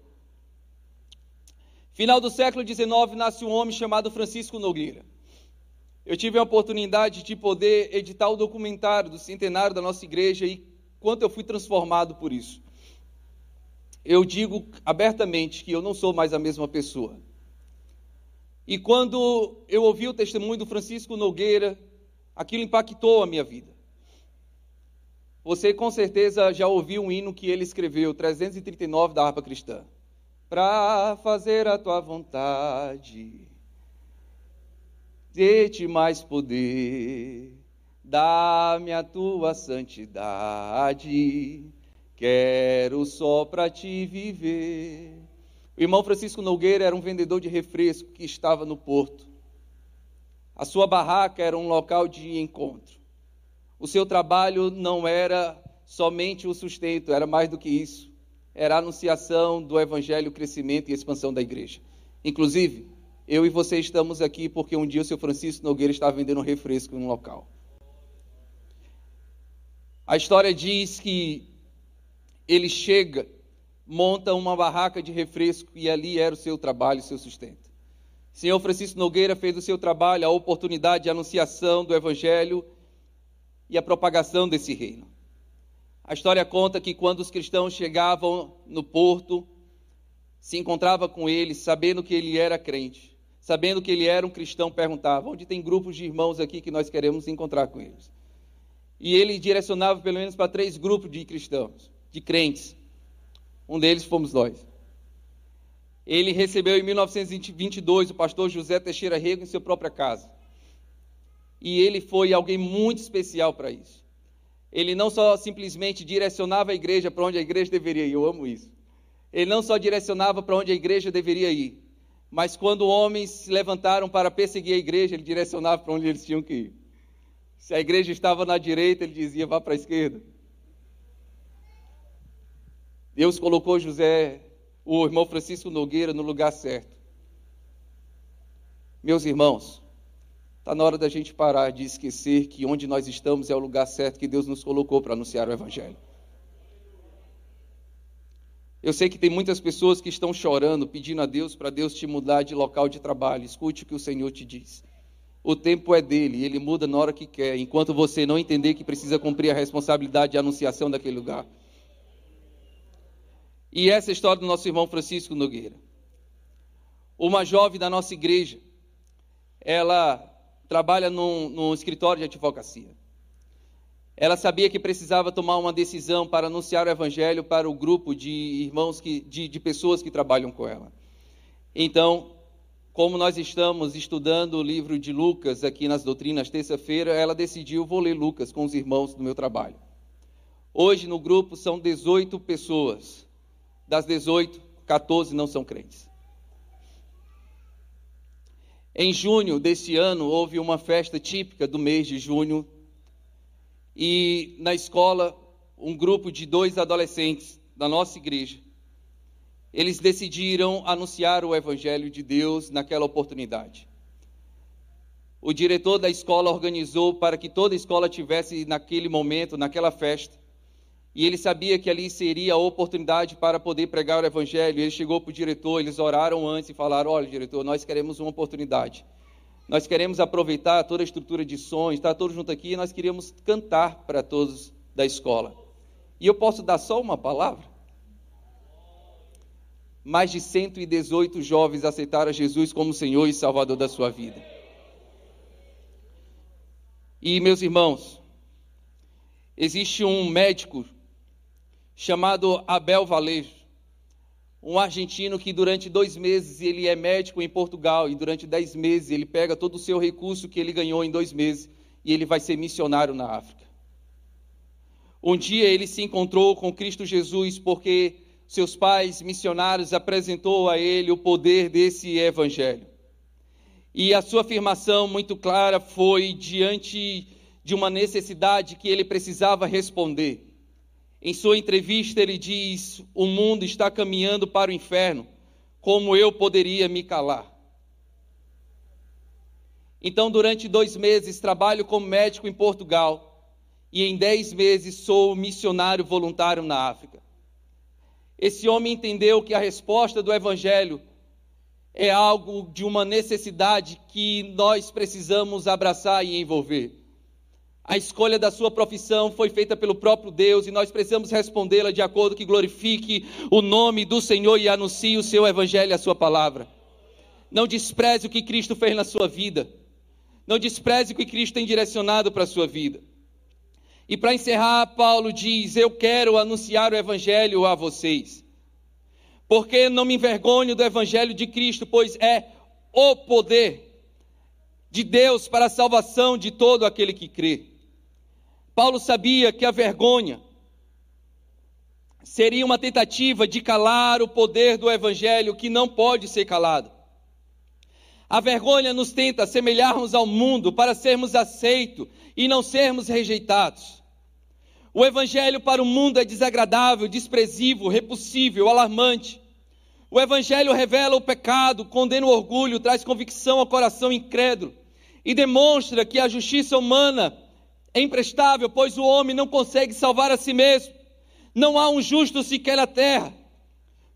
Final 1.93 2.21
do 2.21 2.31
século 2.31 2.65
XIX 2.65 3.17
nasce 3.17 3.45
um 3.45 3.51
homem 3.51 3.75
chamado 3.75 4.13
Francisco 4.13 4.61
Nogueira. 4.61 5.05
Eu 6.09 6.17
tive 6.17 6.39
a 6.39 6.43
oportunidade 6.43 7.23
de 7.23 7.37
poder 7.37 7.95
editar 7.95 8.31
o 8.31 8.37
documentário 8.37 9.11
do 9.11 9.19
centenário 9.19 9.75
da 9.75 9.83
nossa 9.83 10.07
igreja 10.07 10.47
e 10.47 10.67
quanto 10.99 11.21
eu 11.21 11.29
fui 11.29 11.45
transformado 11.45 12.15
por 12.15 12.33
isso. 12.33 12.63
Eu 14.03 14.25
digo 14.25 14.67
abertamente 14.87 15.63
que 15.63 15.71
eu 15.71 15.83
não 15.83 15.93
sou 15.93 16.15
mais 16.15 16.33
a 16.33 16.39
mesma 16.39 16.67
pessoa. 16.67 17.21
E 18.67 18.79
quando 18.79 19.63
eu 19.69 19.83
ouvi 19.83 20.09
o 20.09 20.15
testemunho 20.15 20.57
do 20.57 20.65
Francisco 20.65 21.15
Nogueira, 21.15 21.79
aquilo 22.35 22.63
impactou 22.63 23.23
a 23.23 23.27
minha 23.27 23.45
vida. 23.45 23.71
Você 25.45 25.75
com 25.75 25.91
certeza 25.91 26.55
já 26.55 26.67
ouviu 26.67 27.03
um 27.03 27.13
hino 27.13 27.35
que 27.35 27.51
ele 27.51 27.65
escreveu, 27.65 28.15
339 28.15 29.13
da 29.13 29.27
harpa 29.27 29.43
cristã. 29.43 29.85
Para 30.49 31.19
fazer 31.23 31.69
a 31.69 31.77
tua 31.77 32.01
vontade 32.01 33.48
dê-te 35.33 35.87
mais 35.87 36.23
poder, 36.23 37.53
dá-me 38.03 38.93
a 38.93 39.03
tua 39.03 39.55
santidade, 39.55 41.03
quero 42.17 43.05
só 43.05 43.45
para 43.45 43.71
ti 43.71 44.07
viver. 44.07 45.15
O 45.77 45.81
irmão 45.81 46.03
Francisco 46.03 46.43
Nogueira 46.43 46.85
era 46.85 46.97
um 46.97 47.01
vendedor 47.01 47.41
de 47.41 47.49
refresco 47.49 48.11
que 48.13 48.25
estava 48.25 48.65
no 48.65 48.77
porto. 48.77 49.29
A 50.57 50.65
sua 50.65 50.89
barraca 50.89 51.41
era 51.43 51.57
um 51.57 51.69
local 51.69 52.09
de 52.09 52.39
encontro. 52.39 52.99
O 53.79 53.87
seu 53.87 54.05
trabalho 54.05 54.71
não 54.73 55.07
era 55.07 55.57
somente 55.85 56.49
o 56.49 56.55
sustento, 56.55 57.13
era 57.13 57.29
mais 57.29 57.49
do 57.49 57.57
que 57.57 57.69
isso. 57.69 58.11
Era 58.53 58.75
a 58.75 58.79
anunciação 58.79 59.63
do 59.63 59.79
evangelho, 59.79 60.33
crescimento 60.33 60.89
e 60.89 60.93
expansão 60.93 61.33
da 61.33 61.41
igreja. 61.41 61.81
Inclusive, 62.25 62.89
eu 63.29 63.45
e 63.45 63.51
você 63.51 63.79
estamos 63.79 64.23
aqui 64.23 64.49
porque 64.49 64.75
um 64.75 64.87
dia 64.87 65.03
o 65.03 65.05
seu 65.05 65.19
Francisco 65.19 65.63
Nogueira 65.63 65.93
estava 65.93 66.17
vendendo 66.17 66.39
um 66.41 66.43
refresco 66.43 66.97
em 66.97 66.99
um 66.99 67.07
local. 67.07 67.47
A 70.07 70.17
história 70.17 70.55
diz 70.55 70.99
que 70.99 71.47
ele 72.49 72.71
chega, 72.71 73.29
monta 73.87 74.33
uma 74.33 74.57
barraca 74.57 75.03
de 75.03 75.13
refresco 75.13 75.71
e 75.75 75.91
ali 75.91 76.19
era 76.19 76.35
o 76.35 76.39
seu 76.39 76.57
trabalho, 76.57 77.01
o 77.01 77.03
seu 77.03 77.19
sustento. 77.19 77.69
O 78.33 78.39
senhor 78.39 78.59
Francisco 78.61 78.99
Nogueira 78.99 79.37
fez 79.37 79.55
o 79.59 79.61
seu 79.61 79.77
trabalho, 79.77 80.25
a 80.25 80.31
oportunidade 80.31 81.05
de 81.05 81.11
anunciação 81.11 81.85
do 81.85 81.95
Evangelho 81.95 82.65
e 83.69 83.77
a 83.77 83.83
propagação 83.83 84.49
desse 84.49 84.73
reino. 84.73 85.07
A 86.03 86.15
história 86.15 86.47
conta 86.47 86.81
que 86.81 86.95
quando 86.95 87.21
os 87.21 87.31
cristãos 87.31 87.75
chegavam 87.75 88.57
no 88.67 88.83
porto, 88.83 89.47
se 90.41 90.57
encontrava 90.57 91.07
com 91.11 91.29
ele, 91.29 91.55
sabendo 91.55 92.03
que 92.03 92.15
ele 92.15 92.39
era 92.39 92.59
crente 92.59 93.18
sabendo 93.49 93.81
que 93.81 93.91
ele 93.91 94.05
era 94.05 94.27
um 94.27 94.31
cristão, 94.31 94.71
perguntava: 94.71 95.31
onde 95.31 95.47
tem 95.47 95.63
grupos 95.63 95.97
de 95.97 96.05
irmãos 96.05 96.39
aqui 96.39 96.61
que 96.61 96.71
nós 96.71 96.91
queremos 96.91 97.27
encontrar 97.27 97.67
com 97.69 97.81
eles? 97.81 98.13
E 99.01 99.15
ele 99.15 99.39
direcionava 99.39 100.03
pelo 100.03 100.19
menos 100.19 100.37
para 100.37 100.49
três 100.49 100.77
grupos 100.77 101.11
de 101.11 101.25
cristãos, 101.25 101.91
de 102.13 102.21
crentes. 102.21 102.77
Um 103.67 103.81
deles 103.81 104.05
fomos 104.05 104.35
nós. 104.35 104.67
Ele 106.07 106.31
recebeu 106.31 106.77
em 106.77 106.83
1922 106.83 108.11
o 108.11 108.15
pastor 108.15 108.51
José 108.51 108.79
Teixeira 108.79 109.17
Rego 109.17 109.45
em 109.45 109.47
sua 109.47 109.63
própria 109.63 109.91
casa. 109.91 110.31
E 111.59 111.81
ele 111.81 112.03
foi 112.03 112.35
alguém 112.35 112.59
muito 112.59 112.99
especial 112.99 113.55
para 113.55 113.71
isso. 113.71 114.05
Ele 114.71 114.95
não 114.95 115.09
só 115.09 115.39
simplesmente 115.39 116.05
direcionava 116.05 116.73
a 116.73 116.75
igreja 116.75 117.11
para 117.11 117.25
onde 117.25 117.39
a 117.39 117.41
igreja 117.41 117.71
deveria 117.71 118.05
ir, 118.05 118.13
eu 118.13 118.27
amo 118.27 118.47
isso. 118.47 118.71
Ele 119.33 119.49
não 119.49 119.63
só 119.63 119.79
direcionava 119.79 120.43
para 120.43 120.55
onde 120.55 120.71
a 120.71 120.75
igreja 120.75 121.11
deveria 121.11 121.51
ir, 121.51 121.88
mas 122.31 122.57
quando 122.57 122.87
homens 122.87 123.31
se 123.31 123.51
levantaram 123.51 124.09
para 124.09 124.31
perseguir 124.31 124.75
a 124.75 124.79
igreja, 124.79 125.15
ele 125.15 125.23
direcionava 125.23 125.83
para 125.83 125.93
onde 125.93 126.07
eles 126.07 126.25
tinham 126.25 126.43
que 126.43 126.55
ir. 126.55 126.73
Se 127.57 127.75
a 127.75 127.81
igreja 127.81 128.13
estava 128.13 128.45
na 128.45 128.59
direita, 128.59 129.05
ele 129.05 129.15
dizia: 129.15 129.47
vá 129.47 129.61
para 129.61 129.73
a 129.73 129.77
esquerda. 129.77 130.21
Deus 133.15 133.39
colocou 133.39 133.81
José, 133.81 134.41
o 134.85 135.05
irmão 135.05 135.27
Francisco 135.27 135.71
Nogueira, 135.71 136.13
no 136.13 136.23
lugar 136.23 136.53
certo. 136.53 136.97
Meus 139.03 139.25
irmãos, 139.25 139.83
está 140.59 140.75
na 140.75 140.85
hora 140.85 140.99
da 140.99 141.09
gente 141.09 141.35
parar 141.35 141.71
de 141.71 141.83
esquecer 141.83 142.47
que 142.47 142.67
onde 142.67 142.87
nós 142.87 143.09
estamos 143.09 143.51
é 143.51 143.55
o 143.55 143.59
lugar 143.59 143.87
certo 143.87 144.19
que 144.19 144.29
Deus 144.29 144.47
nos 144.47 144.63
colocou 144.63 145.01
para 145.01 145.15
anunciar 145.15 145.49
o 145.49 145.53
Evangelho. 145.53 145.97
Eu 148.83 148.93
sei 148.93 149.09
que 149.09 149.19
tem 149.19 149.29
muitas 149.29 149.59
pessoas 149.59 150.01
que 150.01 150.09
estão 150.09 150.33
chorando, 150.33 150.87
pedindo 150.87 151.21
a 151.21 151.27
Deus 151.27 151.57
para 151.57 151.69
Deus 151.69 151.95
te 151.95 152.07
mudar 152.07 152.43
de 152.43 152.55
local 152.55 152.89
de 152.89 153.01
trabalho. 153.01 153.45
Escute 153.45 153.83
o 153.83 153.87
que 153.87 153.95
o 153.95 153.99
Senhor 153.99 154.31
te 154.31 154.45
diz. 154.45 154.85
O 155.43 155.57
tempo 155.57 155.95
é 155.95 156.03
dele, 156.03 156.45
ele 156.45 156.59
muda 156.59 156.87
na 156.87 156.97
hora 156.99 157.13
que 157.13 157.27
quer, 157.27 157.57
enquanto 157.57 157.95
você 157.95 158.27
não 158.27 158.39
entender 158.39 158.75
que 158.75 158.85
precisa 158.85 159.19
cumprir 159.19 159.51
a 159.51 159.55
responsabilidade 159.55 160.33
de 160.33 160.39
anunciação 160.39 160.91
daquele 160.91 161.17
lugar. 161.17 161.47
E 163.73 163.91
essa 163.91 164.11
é 164.11 164.13
a 164.13 164.15
história 164.15 164.41
do 164.41 164.47
nosso 164.47 164.69
irmão 164.69 164.87
Francisco 164.87 165.35
Nogueira. 165.35 165.75
Uma 167.19 167.45
jovem 167.45 167.81
da 167.81 167.91
nossa 167.91 168.15
igreja, 168.15 168.59
ela 169.61 170.19
trabalha 170.69 171.11
num, 171.11 171.49
num 171.49 171.75
escritório 171.75 172.21
de 172.21 172.25
advocacia. 172.25 172.91
Ela 174.21 174.37
sabia 174.37 174.69
que 174.69 174.81
precisava 174.81 175.31
tomar 175.31 175.59
uma 175.59 175.73
decisão 175.73 176.27
para 176.27 176.49
anunciar 176.49 176.89
o 176.89 176.91
evangelho 176.91 177.45
para 177.45 177.71
o 177.71 177.73
grupo 177.73 178.17
de 178.17 178.29
irmãos, 178.29 179.01
que, 179.01 179.21
de, 179.21 179.47
de 179.47 179.61
pessoas 179.61 180.03
que 180.03 180.11
trabalham 180.11 180.51
com 180.51 180.67
ela. 180.67 180.93
Então, 181.73 182.33
como 182.93 183.17
nós 183.17 183.39
estamos 183.39 183.95
estudando 183.95 184.55
o 184.55 184.63
livro 184.63 184.99
de 184.99 185.13
Lucas 185.13 185.63
aqui 185.63 185.87
nas 185.87 186.03
doutrinas 186.03 186.51
terça-feira, 186.51 187.13
ela 187.13 187.33
decidiu 187.33 187.87
vou 187.87 188.01
ler 188.01 188.15
Lucas 188.15 188.51
com 188.51 188.65
os 188.65 188.75
irmãos 188.75 189.15
do 189.15 189.23
meu 189.23 189.37
trabalho. 189.37 189.77
Hoje 190.75 191.07
no 191.07 191.21
grupo 191.21 191.55
são 191.55 191.79
18 191.79 192.41
pessoas. 192.41 193.25
Das 193.87 194.05
18, 194.05 194.61
14 194.85 195.33
não 195.33 195.47
são 195.47 195.63
crentes. 195.63 196.11
Em 198.93 199.13
junho 199.13 199.61
deste 199.61 199.95
ano 199.95 200.27
houve 200.27 200.59
uma 200.59 200.77
festa 200.77 201.21
típica 201.21 201.69
do 201.69 201.79
mês 201.79 202.09
de 202.09 202.19
junho 202.19 202.67
e 203.99 204.57
na 204.61 204.73
escola 204.73 205.37
um 205.77 205.97
grupo 205.97 206.33
de 206.33 206.47
dois 206.47 206.79
adolescentes 206.79 207.61
da 207.77 207.89
nossa 207.89 208.17
igreja 208.17 208.61
eles 209.73 209.99
decidiram 209.99 210.83
anunciar 210.87 211.45
o 211.45 211.55
Evangelho 211.55 212.11
de 212.11 212.23
Deus 212.23 212.71
naquela 212.71 213.05
oportunidade. 213.05 213.87
O 215.41 215.53
diretor 215.53 215.99
da 215.99 216.09
escola 216.09 216.51
organizou 216.51 217.15
para 217.15 217.37
que 217.37 217.49
toda 217.49 217.75
a 217.75 217.77
escola 217.77 218.09
tivesse 218.09 218.65
naquele 218.65 219.09
momento, 219.09 219.57
naquela 219.57 219.91
festa. 219.91 220.37
E 221.15 221.25
ele 221.25 221.37
sabia 221.37 221.79
que 221.79 221.89
ali 221.89 222.11
seria 222.11 222.55
a 222.55 222.57
oportunidade 222.57 223.37
para 223.37 223.61
poder 223.61 223.87
pregar 223.89 224.23
o 224.23 224.27
Evangelho. 224.27 224.81
Ele 224.81 224.91
chegou 224.91 225.21
para 225.21 225.31
o 225.31 225.33
diretor, 225.33 225.81
eles 225.81 225.99
oraram 225.99 226.49
antes 226.49 226.71
e 226.71 226.75
falaram: 226.75 227.11
Olha, 227.11 227.27
diretor, 227.27 227.63
nós 227.63 227.85
queremos 227.85 228.19
uma 228.21 228.31
oportunidade. 228.31 229.05
Nós 229.69 229.87
queremos 229.87 230.19
aproveitar 230.19 230.83
toda 230.85 231.03
a 231.03 231.05
estrutura 231.05 231.45
de 231.45 231.59
sons, 231.59 231.95
estar 231.95 232.15
todos 232.15 232.35
juntos 232.35 232.53
aqui, 232.53 232.73
e 232.73 232.77
nós 232.77 232.91
queríamos 232.91 233.31
cantar 233.45 234.05
para 234.07 234.23
todos 234.23 234.73
da 234.95 235.05
escola. 235.05 235.55
E 236.19 236.27
eu 236.27 236.35
posso 236.35 236.63
dar 236.63 236.79
só 236.79 237.01
uma 237.01 237.19
palavra? 237.19 237.79
mais 240.09 240.31
de 240.31 240.41
118 240.41 241.43
jovens 241.43 241.85
aceitaram 241.85 242.33
Jesus 242.33 242.73
como 242.73 242.95
Senhor 242.95 243.27
e 243.27 243.35
Salvador 243.35 243.77
da 243.77 243.91
sua 243.91 244.11
vida. 244.11 244.43
E, 247.21 247.39
meus 247.41 247.61
irmãos, 247.61 248.19
existe 249.55 250.05
um 250.05 250.31
médico 250.31 250.83
chamado 251.95 252.65
Abel 252.67 253.05
Valejo, 253.05 253.55
um 254.63 254.79
argentino 254.79 255.39
que 255.39 255.53
durante 255.53 255.89
dois 255.89 256.17
meses 256.17 256.61
ele 256.61 256.87
é 256.87 256.97
médico 256.97 257.41
em 257.41 257.49
Portugal 257.49 258.09
e 258.09 258.15
durante 258.15 258.47
dez 258.47 258.75
meses 258.75 259.11
ele 259.11 259.25
pega 259.25 259.55
todo 259.55 259.77
o 259.77 259.79
seu 259.79 259.99
recurso 259.99 260.49
que 260.49 260.59
ele 260.59 260.73
ganhou 260.73 261.05
em 261.05 261.11
dois 261.11 261.33
meses 261.33 261.71
e 262.05 262.13
ele 262.13 262.25
vai 262.25 262.41
ser 262.41 262.57
missionário 262.57 263.15
na 263.15 263.37
África. 263.37 263.63
Um 265.23 265.37
dia 265.37 265.65
ele 265.65 265.87
se 265.87 266.03
encontrou 266.03 266.57
com 266.57 266.73
Cristo 266.73 267.05
Jesus 267.05 267.59
porque 267.59 268.17
seus 268.47 268.75
pais 268.75 269.21
missionários 269.21 269.93
apresentou 269.93 270.69
a 270.71 270.79
ele 270.79 271.11
o 271.11 271.17
poder 271.17 271.69
desse 271.69 272.19
evangelho. 272.19 272.87
E 273.95 274.15
a 274.15 274.23
sua 274.23 274.41
afirmação 274.41 275.07
muito 275.07 275.37
clara 275.37 275.81
foi 275.81 276.33
diante 276.33 277.29
de 277.63 277.75
uma 277.75 277.91
necessidade 277.91 278.77
que 278.77 278.89
ele 278.89 279.05
precisava 279.05 279.67
responder. 279.67 280.48
Em 281.21 281.35
sua 281.35 281.59
entrevista, 281.59 282.21
ele 282.21 282.39
diz: 282.39 283.03
O 283.15 283.27
mundo 283.27 283.65
está 283.65 283.91
caminhando 283.91 284.47
para 284.47 284.71
o 284.71 284.75
inferno, 284.75 285.27
como 285.81 286.17
eu 286.17 286.33
poderia 286.33 286.89
me 286.89 287.03
calar? 287.03 287.55
Então, 290.01 290.31
durante 290.31 290.69
dois 290.69 290.97
meses, 290.97 291.41
trabalho 291.41 291.85
como 291.85 292.07
médico 292.07 292.47
em 292.47 292.53
Portugal 292.53 293.53
e 293.93 294.05
em 294.05 294.17
dez 294.17 294.53
meses 294.53 294.95
sou 294.97 295.35
missionário 295.35 296.05
voluntário 296.05 296.63
na 296.63 296.89
África. 296.89 297.21
Esse 298.39 298.69
homem 298.69 298.93
entendeu 298.93 299.43
que 299.43 299.55
a 299.55 299.59
resposta 299.59 300.23
do 300.23 300.33
Evangelho 300.33 301.01
é 301.93 302.11
algo 302.11 302.71
de 302.73 302.85
uma 302.85 303.05
necessidade 303.05 304.01
que 304.09 304.45
nós 304.55 304.93
precisamos 304.93 305.67
abraçar 305.67 306.25
e 306.25 306.41
envolver. 306.41 307.08
A 307.89 307.97
escolha 307.97 308.39
da 308.39 308.51
sua 308.51 308.71
profissão 308.71 309.33
foi 309.33 309.49
feita 309.49 309.75
pelo 309.75 309.95
próprio 309.95 310.31
Deus 310.31 310.67
e 310.67 310.71
nós 310.71 310.91
precisamos 310.91 311.31
respondê-la 311.31 311.91
de 311.91 312.03
acordo 312.03 312.37
que 312.37 312.45
glorifique 312.45 313.25
o 313.51 313.63
nome 313.63 314.05
do 314.05 314.21
Senhor 314.21 314.59
e 314.59 314.69
anuncie 314.69 315.17
o 315.17 315.23
seu 315.23 315.47
evangelho 315.47 315.91
e 315.91 315.95
a 315.95 315.99
sua 315.99 316.15
palavra. 316.15 316.69
Não 317.51 317.67
despreze 317.67 318.27
o 318.27 318.31
que 318.31 318.43
Cristo 318.43 318.77
fez 318.77 318.95
na 318.95 319.05
sua 319.05 319.27
vida. 319.27 319.67
Não 320.47 320.59
despreze 320.59 321.15
o 321.15 321.17
que 321.17 321.25
Cristo 321.25 321.55
tem 321.55 321.65
direcionado 321.65 322.31
para 322.31 322.45
a 322.45 322.47
sua 322.47 322.67
vida. 322.67 323.01
E 324.07 324.19
para 324.19 324.35
encerrar, 324.35 324.89
Paulo 324.89 325.33
diz: 325.33 325.75
Eu 325.75 325.91
quero 325.91 326.37
anunciar 326.37 326.93
o 326.93 326.97
Evangelho 326.97 327.65
a 327.65 327.75
vocês, 327.75 328.45
porque 329.49 329.89
não 329.89 330.05
me 330.05 330.17
envergonho 330.17 330.75
do 330.75 330.83
Evangelho 330.83 331.33
de 331.33 331.47
Cristo, 331.47 331.87
pois 331.87 332.17
é 332.17 332.49
o 332.93 333.17
poder 333.17 334.05
de 334.91 335.03
Deus 335.03 335.49
para 335.49 335.67
a 335.67 335.71
salvação 335.71 336.37
de 336.37 336.51
todo 336.51 336.85
aquele 336.85 337.15
que 337.15 337.29
crê. 337.29 337.78
Paulo 338.79 339.01
sabia 339.01 339.53
que 339.53 339.65
a 339.65 339.73
vergonha 339.73 340.41
seria 342.23 342.65
uma 342.65 342.79
tentativa 342.79 343.45
de 343.45 343.61
calar 343.61 344.23
o 344.23 344.29
poder 344.29 344.79
do 344.79 344.89
Evangelho 344.89 345.57
que 345.57 345.69
não 345.69 345.89
pode 345.89 346.29
ser 346.29 346.45
calado. 346.45 346.89
A 348.31 348.39
vergonha 348.39 348.95
nos 348.95 349.11
tenta 349.11 349.43
assemelharmos 349.43 350.15
ao 350.15 350.25
mundo 350.25 350.73
para 350.73 350.95
sermos 350.95 351.35
aceitos 351.35 352.07
e 352.37 352.47
não 352.47 352.63
sermos 352.63 353.09
rejeitados. 353.09 354.01
O 354.95 355.05
evangelho 355.05 355.59
para 355.59 355.83
o 355.83 355.85
mundo 355.85 356.21
é 356.21 356.25
desagradável, 356.25 357.09
desprezível, 357.09 357.89
repulsível, 357.89 358.69
alarmante. 358.69 359.41
O 360.09 360.21
evangelho 360.21 360.73
revela 360.73 361.17
o 361.17 361.21
pecado, 361.21 361.85
condena 361.85 362.27
o 362.29 362.31
orgulho, 362.31 362.79
traz 362.79 363.03
convicção 363.03 363.59
ao 363.59 363.67
coração 363.67 364.13
incrédulo 364.13 364.73
e 365.25 365.35
demonstra 365.35 366.05
que 366.05 366.21
a 366.21 366.29
justiça 366.29 366.79
humana 366.79 367.37
é 367.99 368.03
imprestável, 368.03 368.69
pois 368.71 368.97
o 368.97 369.05
homem 369.05 369.35
não 369.35 369.47
consegue 369.47 369.93
salvar 369.93 370.31
a 370.31 370.37
si 370.37 370.53
mesmo. 370.53 370.95
Não 371.55 371.79
há 371.79 371.91
um 371.91 372.01
justo 372.01 372.43
sequer 372.43 372.77
na 372.77 372.87
terra, 372.87 373.35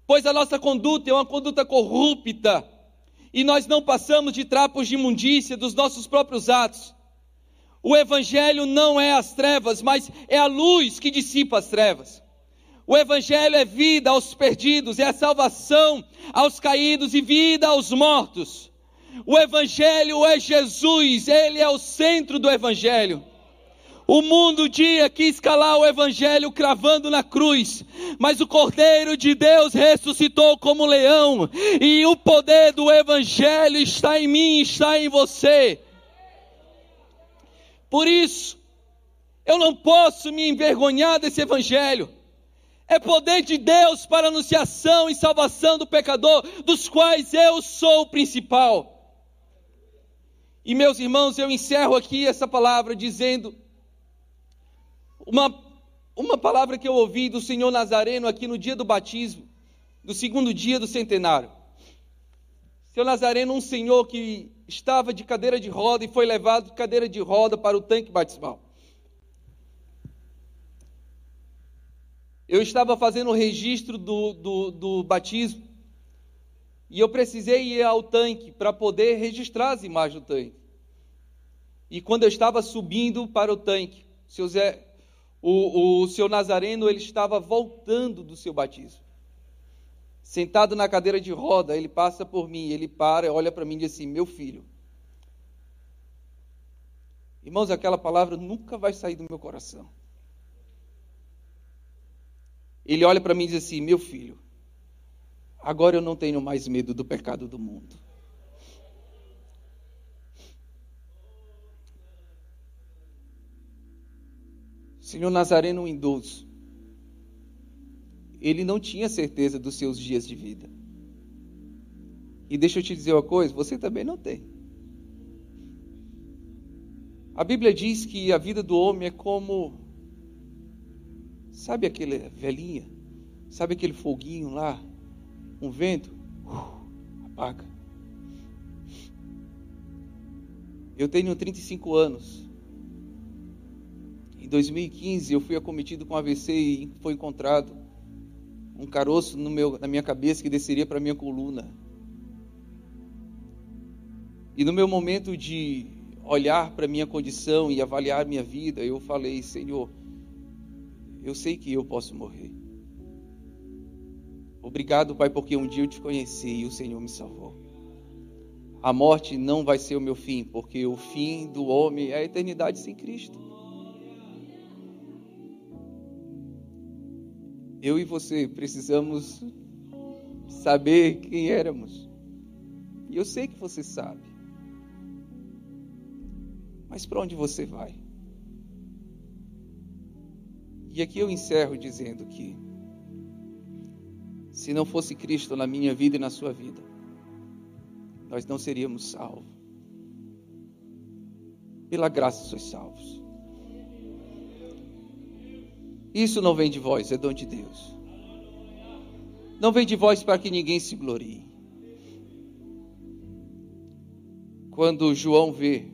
pois 0.07 0.25
a 0.27 0.33
nossa 0.33 0.59
conduta 0.59 1.11
é 1.11 1.12
uma 1.12 1.27
conduta 1.27 1.64
corrupta 1.64 2.64
e 3.33 3.42
nós 3.42 3.66
não 3.66 3.83
passamos 3.83 4.33
de 4.33 4.45
trapos 4.45 4.87
de 4.87 4.95
imundícia 4.95 5.57
dos 5.57 5.75
nossos 5.75 6.07
próprios 6.07 6.49
atos. 6.49 6.95
O 7.83 7.97
Evangelho 7.97 8.64
não 8.66 9.01
é 9.01 9.12
as 9.12 9.33
trevas, 9.33 9.83
mas 9.83 10.11
é 10.29 10.38
a 10.38 10.47
luz 10.47 11.01
que 11.01 11.11
dissipa 11.11 11.59
as 11.59 11.66
trevas. 11.66 12.23
O 12.87 12.97
Evangelho 12.97 13.57
é 13.57 13.64
vida 13.64 14.11
aos 14.11 14.35
perdidos, 14.35 14.99
é 14.99 15.05
a 15.05 15.12
salvação 15.12 16.05
aos 16.33 16.61
caídos 16.61 17.14
e 17.14 17.21
vida 17.21 17.66
aos 17.66 17.90
mortos. 17.90 18.71
O 19.27 19.37
Evangelho 19.38 20.25
é 20.25 20.38
Jesus, 20.38 21.27
ele 21.27 21.59
é 21.59 21.68
o 21.68 21.79
centro 21.79 22.38
do 22.38 22.51
Evangelho. 22.51 23.32
O 24.14 24.20
mundo 24.20 24.68
dia 24.68 25.09
quis 25.09 25.40
calar 25.40 25.79
o 25.79 25.87
Evangelho 25.87 26.53
cravando 26.53 27.09
na 27.09 27.22
cruz, 27.22 27.83
mas 28.18 28.42
o 28.42 28.46
Cordeiro 28.46 29.16
de 29.16 29.35
Deus 29.35 29.72
ressuscitou 29.72 30.59
como 30.59 30.85
leão, 30.85 31.48
e 31.81 32.05
o 32.05 32.14
poder 32.14 32.75
do 32.75 32.92
Evangelho 32.92 33.79
está 33.79 34.20
em 34.20 34.29
mim, 34.29 34.61
está 34.61 34.98
em 34.98 35.09
você. 35.09 35.81
Por 37.88 38.07
isso, 38.07 38.59
eu 39.46 39.57
não 39.57 39.75
posso 39.75 40.31
me 40.31 40.46
envergonhar 40.46 41.18
desse 41.18 41.40
evangelho. 41.40 42.11
É 42.87 42.98
poder 42.98 43.40
de 43.40 43.57
Deus 43.57 44.05
para 44.05 44.29
anunciação 44.29 45.09
e 45.09 45.14
salvação 45.14 45.79
do 45.79 45.87
pecador, 45.87 46.42
dos 46.66 46.87
quais 46.87 47.33
eu 47.33 47.62
sou 47.62 48.03
o 48.03 48.07
principal. 48.11 49.25
E 50.62 50.75
meus 50.75 50.98
irmãos, 50.98 51.38
eu 51.38 51.51
encerro 51.51 51.96
aqui 51.96 52.27
essa 52.27 52.46
palavra 52.46 52.94
dizendo 52.94 53.62
uma, 55.27 55.63
uma 56.17 56.37
palavra 56.37 56.77
que 56.77 56.87
eu 56.87 56.95
ouvi 56.95 57.29
do 57.29 57.41
Senhor 57.41 57.71
Nazareno 57.71 58.27
aqui 58.27 58.47
no 58.47 58.59
dia 58.59 58.77
do 58.77 58.85
batismo, 58.85 59.49
do 60.03 60.15
segundo 60.15 60.53
dia 60.53 60.79
do 60.79 60.87
centenário. 60.87 61.51
Seu 62.93 63.05
Nazareno, 63.05 63.55
um 63.55 63.61
senhor 63.61 64.07
que 64.07 64.51
estava 64.69 65.15
de 65.15 65.25
cadeira 65.25 65.59
de 65.59 65.71
roda 65.71 66.05
e 66.05 66.09
foi 66.09 66.27
levado 66.27 66.67
de 66.67 66.73
cadeira 66.73 67.09
de 67.09 67.21
roda 67.21 67.57
para 67.57 67.77
o 67.77 67.81
tanque 67.81 68.11
batismal. 68.11 68.61
Eu 72.47 72.61
estava 72.61 72.97
fazendo 72.99 73.31
o 73.31 73.35
registro 73.35 73.97
do, 73.97 74.35
do, 74.35 74.71
do 74.71 75.03
batismo 75.05 75.63
e 76.91 77.01
eu 77.01 77.09
precisei 77.09 77.63
ir 77.63 77.83
ao 77.83 78.03
tanque 78.03 78.53
para 78.53 78.75
poder 78.75 79.15
registrar 79.15 79.71
as 79.71 79.83
imagens 79.83 80.21
do 80.21 80.27
tanque. 80.27 80.55
E 81.91 82.03
quando 82.03 82.25
eu 82.25 82.29
estava 82.29 82.61
subindo 82.61 83.27
para 83.27 83.51
o 83.51 83.57
tanque, 83.57 84.05
seu 84.29 84.47
Zé, 84.49 84.91
o, 85.42 86.02
o 86.02 86.09
seu 86.09 86.28
Nazareno 86.28 86.88
ele 86.88 86.98
estava 86.98 87.40
voltando 87.40 88.22
do 88.22 88.37
seu 88.37 88.55
batismo. 88.55 89.02
Sentado 90.22 90.76
na 90.76 90.88
cadeira 90.88 91.20
de 91.20 91.33
roda, 91.33 91.76
ele 91.76 91.88
passa 91.88 92.24
por 92.24 92.48
mim, 92.48 92.70
ele 92.70 92.87
para, 92.87 93.33
olha 93.33 93.50
para 93.50 93.64
mim 93.64 93.74
e 93.74 93.78
diz 93.78 93.92
assim: 93.92 94.07
Meu 94.07 94.24
filho. 94.24 94.64
Irmãos, 97.42 97.72
aquela 97.72 97.98
palavra 97.98 98.37
nunca 98.37 98.78
vai 98.78 98.92
sair 98.92 99.16
do 99.16 99.26
meu 99.28 99.38
coração. 99.38 99.90
Ele 102.87 103.05
olha 103.05 103.20
para 103.20 103.35
mim 103.35 103.44
e 103.44 103.48
diz 103.48 103.64
assim: 103.64 103.81
Meu 103.81 103.98
filho, 103.98 104.38
agora 105.59 105.96
eu 105.96 106.00
não 106.00 106.14
tenho 106.14 106.40
mais 106.40 106.68
medo 106.68 106.94
do 106.94 107.05
pecado 107.05 107.48
do 107.48 107.59
mundo. 107.59 107.96
Senhor 115.12 115.31
Nazareno 115.31 115.87
idoso, 115.87 116.48
ele 118.40 118.64
não 118.64 118.81
tinha 118.81 119.11
certeza 119.11 119.59
dos 119.59 119.75
seus 119.75 119.98
dias 119.98 120.27
de 120.27 120.35
vida. 120.35 120.70
E 122.48 122.57
deixa 122.57 122.79
eu 122.79 122.83
te 122.83 122.96
dizer 122.96 123.12
uma 123.12 123.22
coisa, 123.22 123.53
você 123.53 123.77
também 123.77 124.05
não 124.05 124.16
tem. 124.16 124.42
A 127.35 127.44
Bíblia 127.44 127.75
diz 127.75 128.07
que 128.07 128.33
a 128.33 128.38
vida 128.38 128.62
do 128.62 128.75
homem 128.75 129.09
é 129.09 129.11
como 129.11 129.75
sabe 131.53 131.87
aquele 131.87 132.31
velhinha, 132.31 132.87
sabe 133.51 133.75
aquele 133.75 133.92
foguinho 133.92 134.48
lá, 134.48 134.83
um 135.61 135.70
vento, 135.70 136.11
uh, 136.46 137.27
apaga. 137.27 137.66
Eu 140.96 141.07
tenho 141.07 141.37
35 141.37 141.94
anos. 141.96 142.52
Em 144.53 144.61
2015 144.61 145.33
eu 145.33 145.41
fui 145.41 145.57
acometido 145.57 146.05
com 146.05 146.15
AVC 146.15 146.53
e 146.53 146.91
foi 147.01 147.15
encontrado 147.15 147.75
um 148.79 148.87
caroço 148.87 149.38
meu, 149.38 149.79
na 149.79 149.88
minha 149.88 150.03
cabeça 150.03 150.43
que 150.43 150.51
desceria 150.51 150.85
para 150.85 151.01
minha 151.01 151.15
coluna. 151.15 151.75
E 154.55 154.62
no 154.62 154.71
meu 154.71 154.87
momento 154.87 155.35
de 155.38 155.87
olhar 156.23 156.71
para 156.73 156.87
minha 156.87 157.07
condição 157.07 157.71
e 157.73 157.81
avaliar 157.81 158.27
minha 158.27 158.43
vida, 158.43 158.85
eu 158.85 159.01
falei, 159.01 159.43
Senhor, 159.43 159.88
eu 161.25 161.35
sei 161.35 161.57
que 161.57 161.73
eu 161.73 161.83
posso 161.83 162.15
morrer. 162.15 162.51
Obrigado, 164.62 165.17
Pai, 165.17 165.31
porque 165.31 165.57
um 165.57 165.67
dia 165.67 165.85
eu 165.85 165.88
te 165.88 165.99
conheci 165.99 166.57
e 166.57 166.67
o 166.67 166.71
Senhor 166.71 167.01
me 167.01 167.09
salvou. 167.09 167.55
A 168.83 168.93
morte 168.93 169.38
não 169.38 169.65
vai 169.65 169.79
ser 169.79 169.97
o 169.97 170.01
meu 170.01 170.15
fim, 170.15 170.45
porque 170.45 170.85
o 170.85 170.99
fim 170.99 171.47
do 171.47 171.65
homem 171.65 172.11
é 172.11 172.17
a 172.17 172.23
eternidade 172.23 172.81
sem 172.81 172.95
Cristo. 172.95 173.52
Eu 177.83 177.99
e 177.99 178.05
você 178.05 178.47
precisamos 178.47 179.45
saber 180.47 181.16
quem 181.16 181.51
éramos. 181.51 182.09
E 183.11 183.16
eu 183.16 183.25
sei 183.25 183.49
que 183.49 183.59
você 183.59 183.83
sabe. 183.83 184.23
Mas 186.88 187.05
para 187.05 187.21
onde 187.21 187.35
você 187.35 187.66
vai? 187.66 187.92
E 190.92 191.03
aqui 191.03 191.18
eu 191.18 191.29
encerro 191.29 191.77
dizendo 191.77 192.25
que, 192.27 192.57
se 194.53 194.73
não 194.73 194.85
fosse 194.85 195.16
Cristo 195.16 195.57
na 195.57 195.66
minha 195.66 195.92
vida 195.92 196.14
e 196.14 196.21
na 196.21 196.31
sua 196.31 196.53
vida, 196.53 196.83
nós 198.29 198.47
não 198.47 198.59
seríamos 198.59 199.11
salvos. 199.11 199.51
Pela 201.90 202.09
graça 202.09 202.45
sois 202.45 202.62
salvos. 202.62 203.22
Isso 206.14 206.42
não 206.42 206.55
vem 206.55 206.70
de 206.70 206.79
vós, 206.79 207.11
é 207.11 207.16
dom 207.16 207.33
de 207.33 207.46
Deus. 207.46 207.96
Não 209.61 209.72
vem 209.72 209.87
de 209.87 209.96
vós 209.96 210.22
para 210.22 210.38
que 210.38 210.51
ninguém 210.51 210.79
se 210.79 210.96
glorie. 210.96 211.46
Quando 214.70 215.14
João 215.14 215.53
vê 215.53 215.87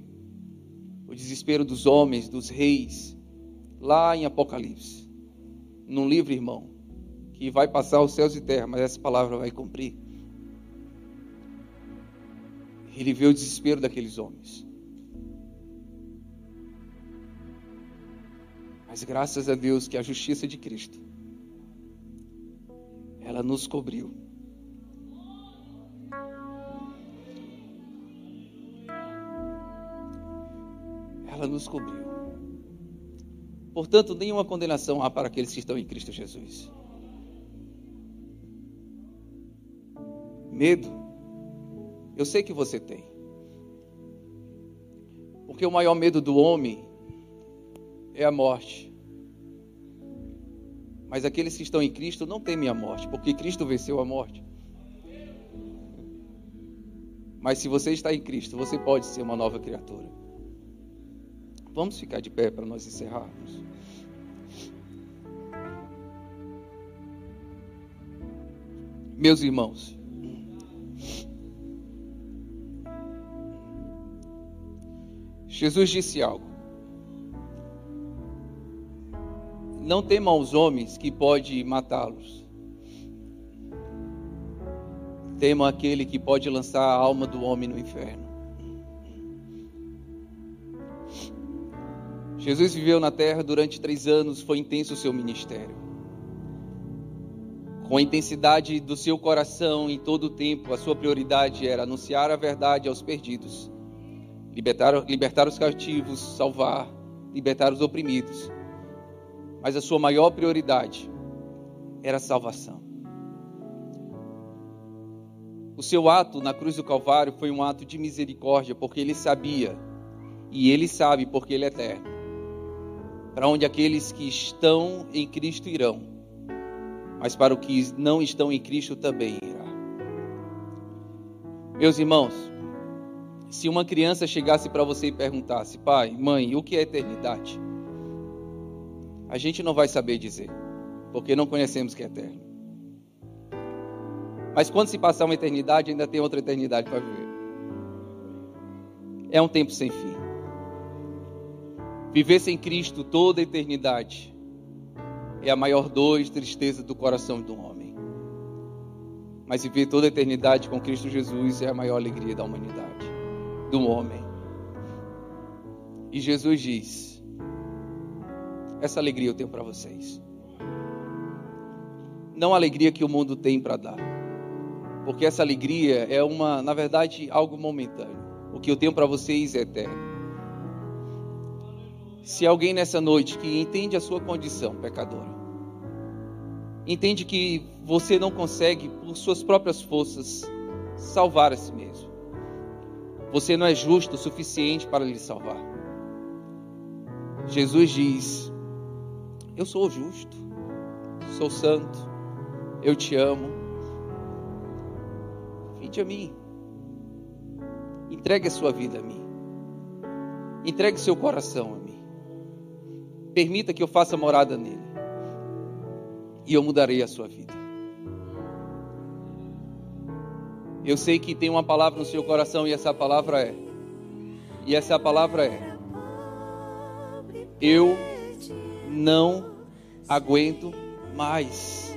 o 1.06 1.14
desespero 1.14 1.64
dos 1.64 1.86
homens, 1.86 2.28
dos 2.28 2.48
reis, 2.48 3.16
lá 3.80 4.16
em 4.16 4.24
Apocalipse, 4.24 5.08
num 5.86 6.08
livro, 6.08 6.32
irmão, 6.32 6.70
que 7.32 7.50
vai 7.50 7.68
passar 7.68 8.02
os 8.02 8.12
céus 8.12 8.36
e 8.36 8.40
terra, 8.40 8.66
mas 8.66 8.80
essa 8.80 9.00
palavra 9.00 9.36
vai 9.36 9.50
cumprir. 9.50 9.96
Ele 12.94 13.14
vê 13.14 13.26
o 13.26 13.34
desespero 13.34 13.80
daqueles 13.80 14.18
homens. 14.18 14.67
Mas 18.98 19.04
graças 19.04 19.48
a 19.48 19.54
Deus 19.54 19.86
que 19.86 19.96
a 19.96 20.02
justiça 20.02 20.44
de 20.44 20.58
Cristo, 20.58 20.98
ela 23.20 23.44
nos 23.44 23.64
cobriu. 23.64 24.12
Ela 31.28 31.46
nos 31.46 31.68
cobriu. 31.68 32.08
Portanto, 33.72 34.16
nenhuma 34.16 34.44
condenação 34.44 35.00
há 35.00 35.08
para 35.08 35.28
aqueles 35.28 35.52
que 35.52 35.60
estão 35.60 35.78
em 35.78 35.84
Cristo 35.84 36.10
Jesus. 36.10 36.68
Medo, 40.50 40.88
eu 42.16 42.24
sei 42.24 42.42
que 42.42 42.52
você 42.52 42.80
tem. 42.80 43.04
Porque 45.46 45.64
o 45.64 45.70
maior 45.70 45.94
medo 45.94 46.20
do 46.20 46.34
homem 46.36 46.87
é 48.18 48.24
a 48.24 48.32
morte. 48.32 48.92
Mas 51.08 51.24
aqueles 51.24 51.56
que 51.56 51.62
estão 51.62 51.80
em 51.80 51.90
Cristo 51.90 52.26
não 52.26 52.40
temem 52.40 52.68
a 52.68 52.74
morte, 52.74 53.08
porque 53.08 53.32
Cristo 53.32 53.64
venceu 53.64 54.00
a 54.00 54.04
morte. 54.04 54.44
Mas 57.40 57.58
se 57.58 57.68
você 57.68 57.92
está 57.92 58.12
em 58.12 58.20
Cristo, 58.20 58.56
você 58.56 58.76
pode 58.76 59.06
ser 59.06 59.22
uma 59.22 59.36
nova 59.36 59.60
criatura. 59.60 60.10
Vamos 61.72 61.98
ficar 61.98 62.20
de 62.20 62.28
pé 62.28 62.50
para 62.50 62.66
nós 62.66 62.84
encerrarmos. 62.84 63.62
Meus 69.16 69.42
irmãos, 69.42 69.96
Jesus 75.46 75.90
disse 75.90 76.20
algo. 76.20 76.47
Não 79.88 80.02
temam 80.02 80.38
os 80.38 80.52
homens 80.52 80.98
que 80.98 81.10
pode 81.10 81.64
matá-los. 81.64 82.46
Temam 85.38 85.66
aquele 85.66 86.04
que 86.04 86.18
pode 86.18 86.50
lançar 86.50 86.82
a 86.82 86.92
alma 86.92 87.26
do 87.26 87.40
homem 87.40 87.66
no 87.70 87.78
inferno. 87.78 88.28
Jesus 92.36 92.74
viveu 92.74 93.00
na 93.00 93.10
terra 93.10 93.42
durante 93.42 93.80
três 93.80 94.06
anos, 94.06 94.42
foi 94.42 94.58
intenso 94.58 94.92
o 94.92 94.96
seu 94.96 95.10
ministério. 95.10 95.74
Com 97.88 97.96
a 97.96 98.02
intensidade 98.02 98.80
do 98.80 98.94
seu 98.94 99.18
coração 99.18 99.88
em 99.88 99.98
todo 99.98 100.24
o 100.24 100.30
tempo, 100.30 100.74
a 100.74 100.76
sua 100.76 100.94
prioridade 100.94 101.66
era 101.66 101.84
anunciar 101.84 102.30
a 102.30 102.36
verdade 102.36 102.90
aos 102.90 103.00
perdidos, 103.00 103.72
libertar, 104.52 105.02
libertar 105.08 105.48
os 105.48 105.58
cativos, 105.58 106.20
salvar, 106.36 106.92
libertar 107.32 107.72
os 107.72 107.80
oprimidos 107.80 108.57
mas 109.62 109.76
a 109.76 109.80
sua 109.80 109.98
maior 109.98 110.30
prioridade 110.30 111.10
era 112.02 112.16
a 112.16 112.20
salvação. 112.20 112.82
O 115.76 115.82
seu 115.82 116.08
ato 116.08 116.40
na 116.40 116.52
cruz 116.52 116.76
do 116.76 116.82
Calvário 116.82 117.32
foi 117.32 117.50
um 117.50 117.62
ato 117.62 117.84
de 117.84 117.98
misericórdia, 117.98 118.74
porque 118.74 119.00
ele 119.00 119.14
sabia, 119.14 119.78
e 120.50 120.70
ele 120.70 120.88
sabe 120.88 121.24
porque 121.24 121.54
ele 121.54 121.64
é 121.64 121.68
eterno, 121.68 122.04
para 123.34 123.46
onde 123.46 123.64
aqueles 123.64 124.10
que 124.10 124.26
estão 124.26 125.06
em 125.12 125.26
Cristo 125.26 125.68
irão, 125.68 126.00
mas 127.20 127.36
para 127.36 127.54
os 127.54 127.60
que 127.64 127.92
não 127.96 128.20
estão 128.20 128.50
em 128.50 128.58
Cristo 128.58 128.96
também 128.96 129.38
irá. 129.40 129.68
Meus 131.78 131.96
irmãos, 131.96 132.34
se 133.50 133.68
uma 133.68 133.84
criança 133.84 134.26
chegasse 134.26 134.68
para 134.68 134.82
você 134.82 135.06
e 135.06 135.12
perguntasse, 135.12 135.78
pai, 135.78 136.10
mãe, 136.10 136.56
o 136.56 136.62
que 136.62 136.76
é 136.76 136.82
eternidade? 136.82 137.60
A 139.28 139.36
gente 139.38 139.62
não 139.62 139.74
vai 139.74 139.88
saber 139.88 140.18
dizer, 140.18 140.50
porque 141.12 141.36
não 141.36 141.46
conhecemos 141.46 141.94
que 141.94 142.02
é 142.02 142.06
eterno. 142.06 142.40
Mas 144.54 144.70
quando 144.70 144.88
se 144.88 144.98
passar 144.98 145.26
uma 145.26 145.34
eternidade, 145.34 145.90
ainda 145.90 146.06
tem 146.06 146.20
outra 146.20 146.40
eternidade 146.40 146.88
para 146.90 147.00
viver. 147.00 147.28
É 149.30 149.40
um 149.40 149.48
tempo 149.48 149.70
sem 149.70 149.90
fim. 149.90 150.16
Viver 152.12 152.40
sem 152.40 152.56
Cristo 152.56 153.04
toda 153.04 153.40
a 153.40 153.42
eternidade 153.42 154.34
é 155.42 155.50
a 155.50 155.56
maior 155.56 155.88
dor 155.88 156.20
e 156.20 156.28
tristeza 156.28 156.82
do 156.82 156.94
coração 156.94 157.42
de 157.42 157.52
um 157.52 157.64
homem. 157.64 157.94
Mas 159.46 159.62
viver 159.62 159.86
toda 159.86 160.06
a 160.06 160.08
eternidade 160.08 160.68
com 160.68 160.80
Cristo 160.80 161.08
Jesus 161.08 161.62
é 161.62 161.68
a 161.68 161.74
maior 161.74 161.96
alegria 161.96 162.34
da 162.34 162.44
humanidade, 162.44 163.06
do 163.70 163.86
homem. 163.86 164.24
E 166.10 166.20
Jesus 166.20 166.60
diz: 166.60 167.17
essa 168.80 169.00
alegria 169.00 169.28
eu 169.28 169.34
tenho 169.34 169.48
para 169.48 169.62
vocês. 169.62 170.22
Não 172.36 172.52
a 172.52 172.56
alegria 172.56 172.92
que 172.92 173.04
o 173.04 173.08
mundo 173.08 173.34
tem 173.34 173.60
para 173.60 173.76
dar. 173.76 173.96
Porque 175.04 175.26
essa 175.26 175.42
alegria 175.42 176.06
é 176.08 176.22
uma, 176.22 176.62
na 176.62 176.74
verdade, 176.74 177.28
algo 177.30 177.56
momentâneo. 177.56 178.18
O 178.52 178.60
que 178.60 178.70
eu 178.70 178.76
tenho 178.76 178.92
para 178.92 179.06
vocês 179.06 179.54
é 179.54 179.60
eterno. 179.60 180.08
Se 182.22 182.46
alguém 182.46 182.74
nessa 182.74 183.00
noite 183.00 183.38
que 183.38 183.60
entende 183.60 183.96
a 183.96 184.00
sua 184.00 184.20
condição 184.20 184.74
pecadora, 184.74 185.34
entende 186.86 187.24
que 187.24 187.62
você 187.84 188.18
não 188.18 188.30
consegue, 188.30 188.88
por 188.88 189.16
suas 189.16 189.42
próprias 189.42 189.80
forças, 189.80 190.42
salvar 190.94 191.52
a 191.52 191.56
si 191.56 191.72
mesmo, 191.72 192.10
você 193.32 193.56
não 193.56 193.66
é 193.66 193.74
justo 193.74 194.14
o 194.14 194.18
suficiente 194.18 194.86
para 194.86 195.04
lhe 195.04 195.18
salvar. 195.18 195.56
Jesus 197.46 197.90
diz: 197.90 198.52
Eu 199.58 199.66
sou 199.66 199.90
justo, 199.90 200.36
sou 201.36 201.50
santo, 201.50 201.98
eu 202.80 202.94
te 202.94 203.16
amo. 203.16 203.48
Vinde 205.80 206.00
a 206.00 206.04
mim. 206.04 206.32
Entregue 208.08 208.46
a 208.46 208.50
sua 208.52 208.70
vida 208.70 209.00
a 209.00 209.02
mim. 209.02 209.20
Entregue 210.64 211.00
seu 211.00 211.16
coração 211.16 211.74
a 211.74 211.76
mim. 211.76 212.00
Permita 213.34 213.74
que 213.74 213.82
eu 213.82 213.88
faça 213.88 214.16
morada 214.16 214.56
nele. 214.56 214.78
E 216.46 216.54
eu 216.54 216.62
mudarei 216.62 217.02
a 217.02 217.08
sua 217.08 217.26
vida. 217.26 217.52
Eu 220.84 220.96
sei 220.96 221.18
que 221.18 221.34
tem 221.34 221.50
uma 221.50 221.64
palavra 221.64 221.98
no 221.98 222.04
seu 222.04 222.22
coração 222.22 222.64
e 222.64 222.72
essa 222.72 222.94
palavra 222.94 223.42
é. 223.42 223.56
E 224.64 224.76
essa 224.76 225.00
palavra 225.00 225.46
é. 225.46 225.76
Eu 227.60 227.96
não 228.88 229.58
aguento 230.08 230.72
mais. 231.14 231.96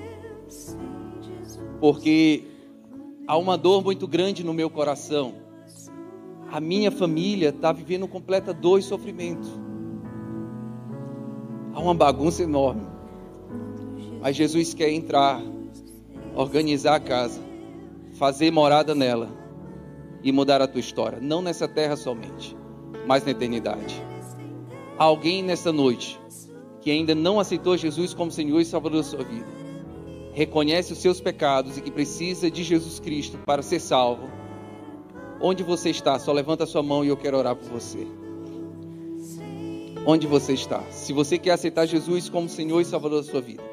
Porque 1.80 2.44
há 3.28 3.38
uma 3.38 3.58
dor 3.58 3.84
muito 3.84 4.08
grande 4.08 4.44
no 4.44 4.54
meu 4.54 4.70
coração. 4.70 5.34
A 6.52 6.60
minha 6.60 6.92
família 6.92 7.50
está 7.50 7.72
vivendo 7.72 8.08
completa 8.08 8.54
dor 8.54 8.80
e 8.80 8.84
sofrimento. 8.84 9.48
Há 11.74 11.80
uma 11.80 11.96
bagunça 11.96 12.44
enorme. 12.44 12.86
Mas 14.22 14.36
Jesus 14.36 14.74
quer 14.74 14.92
entrar, 14.92 15.42
organizar 16.36 16.96
a 16.96 17.00
casa, 17.00 17.42
fazer 18.14 18.52
morada 18.52 18.94
nela 18.94 19.30
e 20.24 20.32
mudar 20.32 20.62
a 20.62 20.68
tua 20.68 20.80
história. 20.80 21.20
Não 21.20 21.42
nessa 21.42 21.68
terra 21.68 21.96
somente, 21.96 22.56
mas 23.08 23.24
na 23.24 23.32
eternidade. 23.32 24.00
Alguém 24.98 25.42
nessa 25.42 25.72
noite 25.72 26.21
que 26.82 26.92
ainda 26.92 27.16
não 27.16 27.40
aceitou 27.40 27.78
Jesus 27.78 28.14
como 28.14 28.32
Senhor 28.32 28.60
e 28.60 28.66
Salvador 28.66 29.00
da 29.00 29.08
sua 29.08 29.24
vida, 29.24 29.48
reconhece 30.34 30.94
os 30.94 31.00
seus 31.00 31.22
pecados 31.22 31.78
e 31.78 31.82
que 31.82 31.92
precisa 31.92 32.50
de 32.50 32.64
Jesus 32.64 33.00
Cristo 33.00 33.38
para 33.46 33.62
ser 33.62 33.80
salvo. 33.80 34.30
Onde 35.40 35.64
você 35.64 35.90
está? 35.90 36.20
Só 36.20 36.32
levanta 36.32 36.64
a 36.64 36.68
sua 36.68 36.84
mão 36.84 37.04
e 37.04 37.08
eu 37.08 37.18
quero 37.18 37.38
orar 37.38 37.56
por 37.56 37.70
você 37.70 38.08
onde 40.06 40.28
você 40.28 40.54
está. 40.54 40.82
Se 40.90 41.14
você 41.14 41.38
quer 41.38 41.52
aceitar 41.52 41.86
Jesus 41.86 42.30
como 42.30 42.50
Senhor 42.50 42.82
e 42.82 42.86
Salvador 42.86 43.24
da 43.24 43.30
sua 43.30 43.42
vida, 43.42 43.64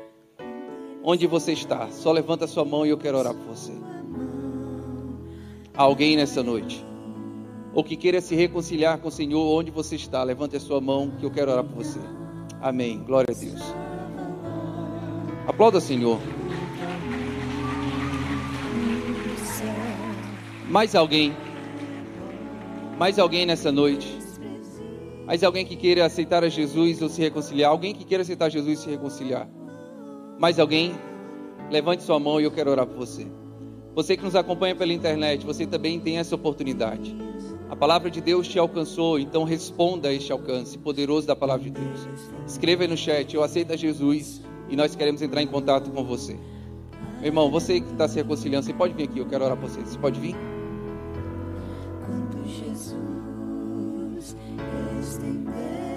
onde 1.03 1.27
você 1.27 1.53
está, 1.53 1.89
só 1.91 2.13
levanta 2.13 2.45
a 2.45 2.49
sua 2.49 2.65
mão 2.65 2.85
e 2.85 2.91
eu 2.91 2.99
quero 2.99 3.19
orar 3.19 3.35
por 3.35 3.45
você. 3.45 3.73
alguém 5.75 6.17
nessa 6.17 6.43
noite, 6.43 6.85
ou 7.73 7.85
que 7.85 7.97
queira 7.97 8.21
se 8.21 8.35
reconciliar 8.35 8.99
com 8.99 9.09
o 9.09 9.13
Senhor, 9.13 9.41
onde 9.41 9.71
você 9.71 9.95
está, 9.95 10.25
levante 10.25 10.57
a 10.57 10.61
sua 10.61 10.81
mão 10.81 11.13
que 11.19 11.25
eu 11.25 11.31
quero 11.31 11.53
orar 11.53 11.65
por 11.65 11.85
você. 11.85 12.01
Amém. 12.61 13.03
Glória 13.05 13.35
a 13.35 13.39
Deus. 13.39 13.63
Aplauda, 15.47 15.81
Senhor. 15.81 16.19
Mais 20.69 20.95
alguém? 20.95 21.35
Mais 22.99 23.19
alguém 23.19 23.47
nessa 23.47 23.73
noite? 23.73 24.19
Mas 25.25 25.45
alguém 25.45 25.65
que 25.65 25.77
queira 25.77 26.05
aceitar 26.05 26.43
a 26.43 26.49
Jesus 26.49 27.01
ou 27.01 27.09
se 27.09 27.21
reconciliar, 27.21 27.71
alguém 27.71 27.95
que 27.95 28.05
queira 28.05 28.23
aceitar 28.23 28.51
Jesus 28.51 28.79
e 28.81 28.83
se 28.83 28.91
reconciliar. 28.91 29.49
Mais 30.39 30.59
alguém? 30.59 30.95
Levante 31.71 32.03
sua 32.03 32.19
mão 32.19 32.41
e 32.41 32.45
eu 32.45 32.51
quero 32.51 32.71
orar 32.71 32.87
por 32.87 32.97
você. 32.97 33.27
Você 33.95 34.17
que 34.17 34.25
nos 34.25 34.35
acompanha 34.35 34.75
pela 34.75 34.93
internet, 34.93 35.45
você 35.45 35.67
também 35.67 36.01
tem 36.01 36.19
essa 36.19 36.35
oportunidade. 36.35 37.17
A 37.71 37.77
palavra 37.77 38.11
de 38.11 38.21
Deus 38.21 38.49
te 38.49 38.59
alcançou, 38.59 39.19
então 39.19 39.45
responda 39.45 40.09
a 40.09 40.12
este 40.12 40.33
alcance 40.33 40.79
poderoso 40.79 41.27
da 41.27 41.37
palavra 41.37 41.64
de 41.64 41.71
Deus. 41.71 42.09
Escreva 42.47 42.83
aí 42.83 42.89
no 42.89 42.97
chat, 42.97 43.35
eu 43.35 43.43
aceito 43.43 43.75
a 43.75 43.77
Jesus 43.77 44.41
e 44.71 44.77
nós 44.77 44.97
queremos 44.97 45.21
entrar 45.21 45.43
em 45.43 45.47
contato 45.47 45.91
com 45.91 46.03
você. 46.03 46.39
Meu 47.19 47.27
irmão, 47.27 47.51
você 47.51 47.81
que 47.81 47.93
está 47.93 48.09
se 48.09 48.16
reconciliando, 48.16 48.64
você 48.64 48.73
pode 48.73 48.95
vir 48.95 49.05
aqui, 49.05 49.19
eu 49.19 49.27
quero 49.27 49.45
orar 49.45 49.57
por 49.57 49.69
você. 49.69 49.81
Você 49.81 49.99
pode 49.99 50.19
vir? 50.19 50.35
O 54.95 55.88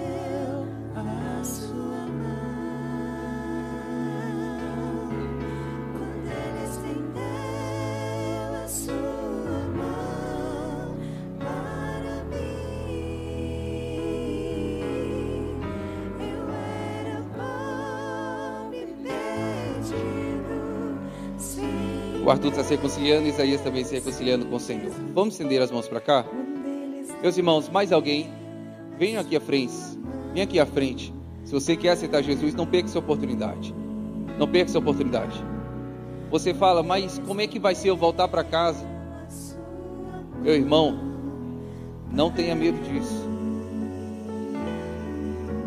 Arthur 22.42 22.50
está 22.50 22.64
se 22.64 22.74
reconciliando, 22.74 23.28
Isaías 23.28 23.60
também 23.60 23.84
se 23.84 23.94
reconciliando 23.94 24.46
com 24.46 24.56
o 24.56 24.60
Senhor. 24.60 24.90
Vamos 25.14 25.34
estender 25.34 25.62
as 25.62 25.70
mãos 25.70 25.86
para 25.86 26.00
cá? 26.00 26.24
Meus 27.22 27.36
irmãos, 27.36 27.68
mais 27.68 27.92
alguém? 27.92 28.32
Venha 28.98 29.20
aqui 29.20 29.36
à 29.36 29.40
frente. 29.40 29.72
Venha 30.32 30.42
aqui 30.42 30.58
à 30.58 30.66
frente. 30.66 31.14
Se 31.44 31.52
você 31.52 31.76
quer 31.76 31.90
aceitar 31.90 32.20
Jesus, 32.20 32.52
não 32.52 32.66
perca 32.66 32.88
essa 32.88 32.98
oportunidade. 32.98 33.72
Não 34.40 34.48
perca 34.48 34.70
essa 34.70 34.78
oportunidade. 34.80 35.40
Você 36.32 36.52
fala, 36.52 36.82
mas 36.82 37.20
como 37.20 37.40
é 37.40 37.46
que 37.46 37.60
vai 37.60 37.76
ser 37.76 37.90
eu 37.90 37.96
voltar 37.96 38.26
para 38.26 38.42
casa? 38.42 38.84
Meu 40.42 40.54
irmão, 40.54 40.98
não 42.10 42.28
tenha 42.28 42.56
medo 42.56 42.80
disso. 42.90 43.24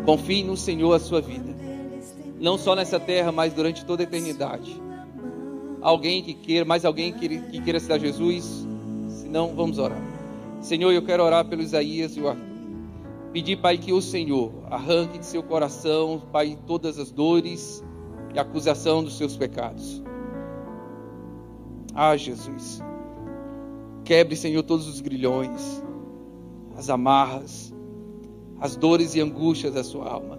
Confie 0.04 0.42
no 0.42 0.58
Senhor 0.58 0.92
a 0.92 0.98
sua 0.98 1.22
vida. 1.22 1.56
Não 2.38 2.58
só 2.58 2.76
nessa 2.76 3.00
terra, 3.00 3.32
mas 3.32 3.54
durante 3.54 3.82
toda 3.82 4.02
a 4.02 4.04
eternidade 4.04 4.84
alguém 5.86 6.20
que 6.20 6.34
queira, 6.34 6.64
mais 6.64 6.84
alguém 6.84 7.12
que, 7.12 7.28
que 7.28 7.60
queira 7.60 7.78
citar 7.78 8.00
Jesus? 8.00 8.66
Se 9.08 9.28
não, 9.28 9.54
vamos 9.54 9.78
orar. 9.78 10.02
Senhor, 10.60 10.90
eu 10.90 11.00
quero 11.00 11.22
orar 11.22 11.44
pelo 11.44 11.62
Isaías 11.62 12.16
e 12.16 12.20
o 12.20 12.28
Arthur. 12.28 12.44
Pedir, 13.32 13.56
Pai, 13.58 13.78
que 13.78 13.92
o 13.92 14.02
Senhor 14.02 14.50
arranque 14.68 15.18
de 15.18 15.26
seu 15.26 15.44
coração, 15.44 16.20
Pai, 16.32 16.58
todas 16.66 16.98
as 16.98 17.12
dores 17.12 17.84
e 18.34 18.38
acusação 18.38 19.04
dos 19.04 19.16
seus 19.16 19.36
pecados. 19.36 20.02
Ah, 21.94 22.16
Jesus. 22.16 22.82
Quebre, 24.04 24.34
Senhor, 24.34 24.64
todos 24.64 24.88
os 24.88 25.00
grilhões, 25.00 25.84
as 26.76 26.90
amarras, 26.90 27.72
as 28.58 28.74
dores 28.74 29.14
e 29.14 29.20
angústias 29.20 29.74
da 29.74 29.84
sua 29.84 30.08
alma. 30.08 30.36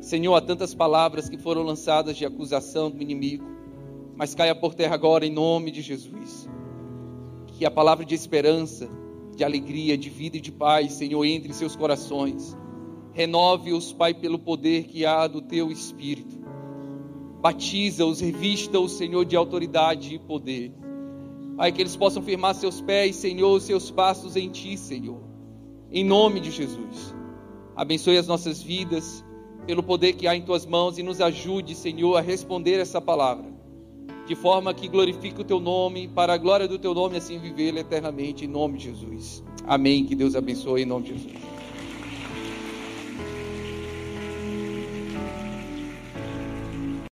Senhor, 0.00 0.36
há 0.36 0.40
tantas 0.40 0.72
palavras 0.72 1.28
que 1.28 1.36
foram 1.36 1.62
lançadas 1.62 2.16
de 2.16 2.24
acusação 2.24 2.92
do 2.92 3.02
inimigo 3.02 3.53
mas 4.16 4.34
caia 4.34 4.54
por 4.54 4.74
terra 4.74 4.94
agora 4.94 5.26
em 5.26 5.32
nome 5.32 5.70
de 5.70 5.82
Jesus. 5.82 6.48
Que 7.46 7.64
a 7.64 7.70
palavra 7.70 8.04
de 8.04 8.14
esperança, 8.14 8.88
de 9.36 9.44
alegria, 9.44 9.98
de 9.98 10.08
vida 10.08 10.36
e 10.36 10.40
de 10.40 10.52
paz, 10.52 10.92
Senhor, 10.92 11.24
entre 11.24 11.50
em 11.50 11.52
seus 11.52 11.74
corações. 11.74 12.56
Renove-os, 13.12 13.92
Pai, 13.92 14.14
pelo 14.14 14.38
poder 14.38 14.84
que 14.84 15.04
há 15.04 15.26
do 15.26 15.40
teu 15.40 15.70
Espírito. 15.70 16.42
Batiza-os, 17.40 18.20
revista-os, 18.20 18.92
Senhor, 18.92 19.24
de 19.24 19.36
autoridade 19.36 20.14
e 20.14 20.18
poder. 20.18 20.72
Pai, 21.56 21.70
que 21.70 21.82
eles 21.82 21.96
possam 21.96 22.22
firmar 22.22 22.54
seus 22.54 22.80
pés, 22.80 23.16
Senhor, 23.16 23.60
seus 23.60 23.90
passos 23.90 24.36
em 24.36 24.48
Ti, 24.48 24.76
Senhor. 24.76 25.22
Em 25.90 26.04
nome 26.04 26.40
de 26.40 26.50
Jesus. 26.50 27.14
Abençoe 27.76 28.16
as 28.16 28.26
nossas 28.26 28.62
vidas, 28.62 29.24
pelo 29.66 29.82
poder 29.82 30.14
que 30.14 30.26
há 30.26 30.34
em 30.34 30.42
Tuas 30.42 30.66
mãos 30.66 30.98
e 30.98 31.02
nos 31.02 31.20
ajude, 31.20 31.74
Senhor, 31.74 32.16
a 32.16 32.20
responder 32.20 32.80
essa 32.80 33.00
palavra 33.00 33.53
de 34.26 34.34
forma 34.34 34.72
que 34.72 34.88
glorifique 34.88 35.40
o 35.40 35.44
teu 35.44 35.60
nome, 35.60 36.08
para 36.08 36.34
a 36.34 36.38
glória 36.38 36.66
do 36.66 36.78
teu 36.78 36.94
nome, 36.94 37.16
assim 37.16 37.38
viver 37.38 37.76
eternamente, 37.76 38.44
em 38.44 38.48
nome 38.48 38.78
de 38.78 38.84
Jesus. 38.84 39.42
Amém. 39.66 40.04
Que 40.04 40.14
Deus 40.14 40.34
abençoe 40.34 40.82
em 40.82 40.86
nome 40.86 41.06
de 41.06 41.12
Jesus. 41.14 41.53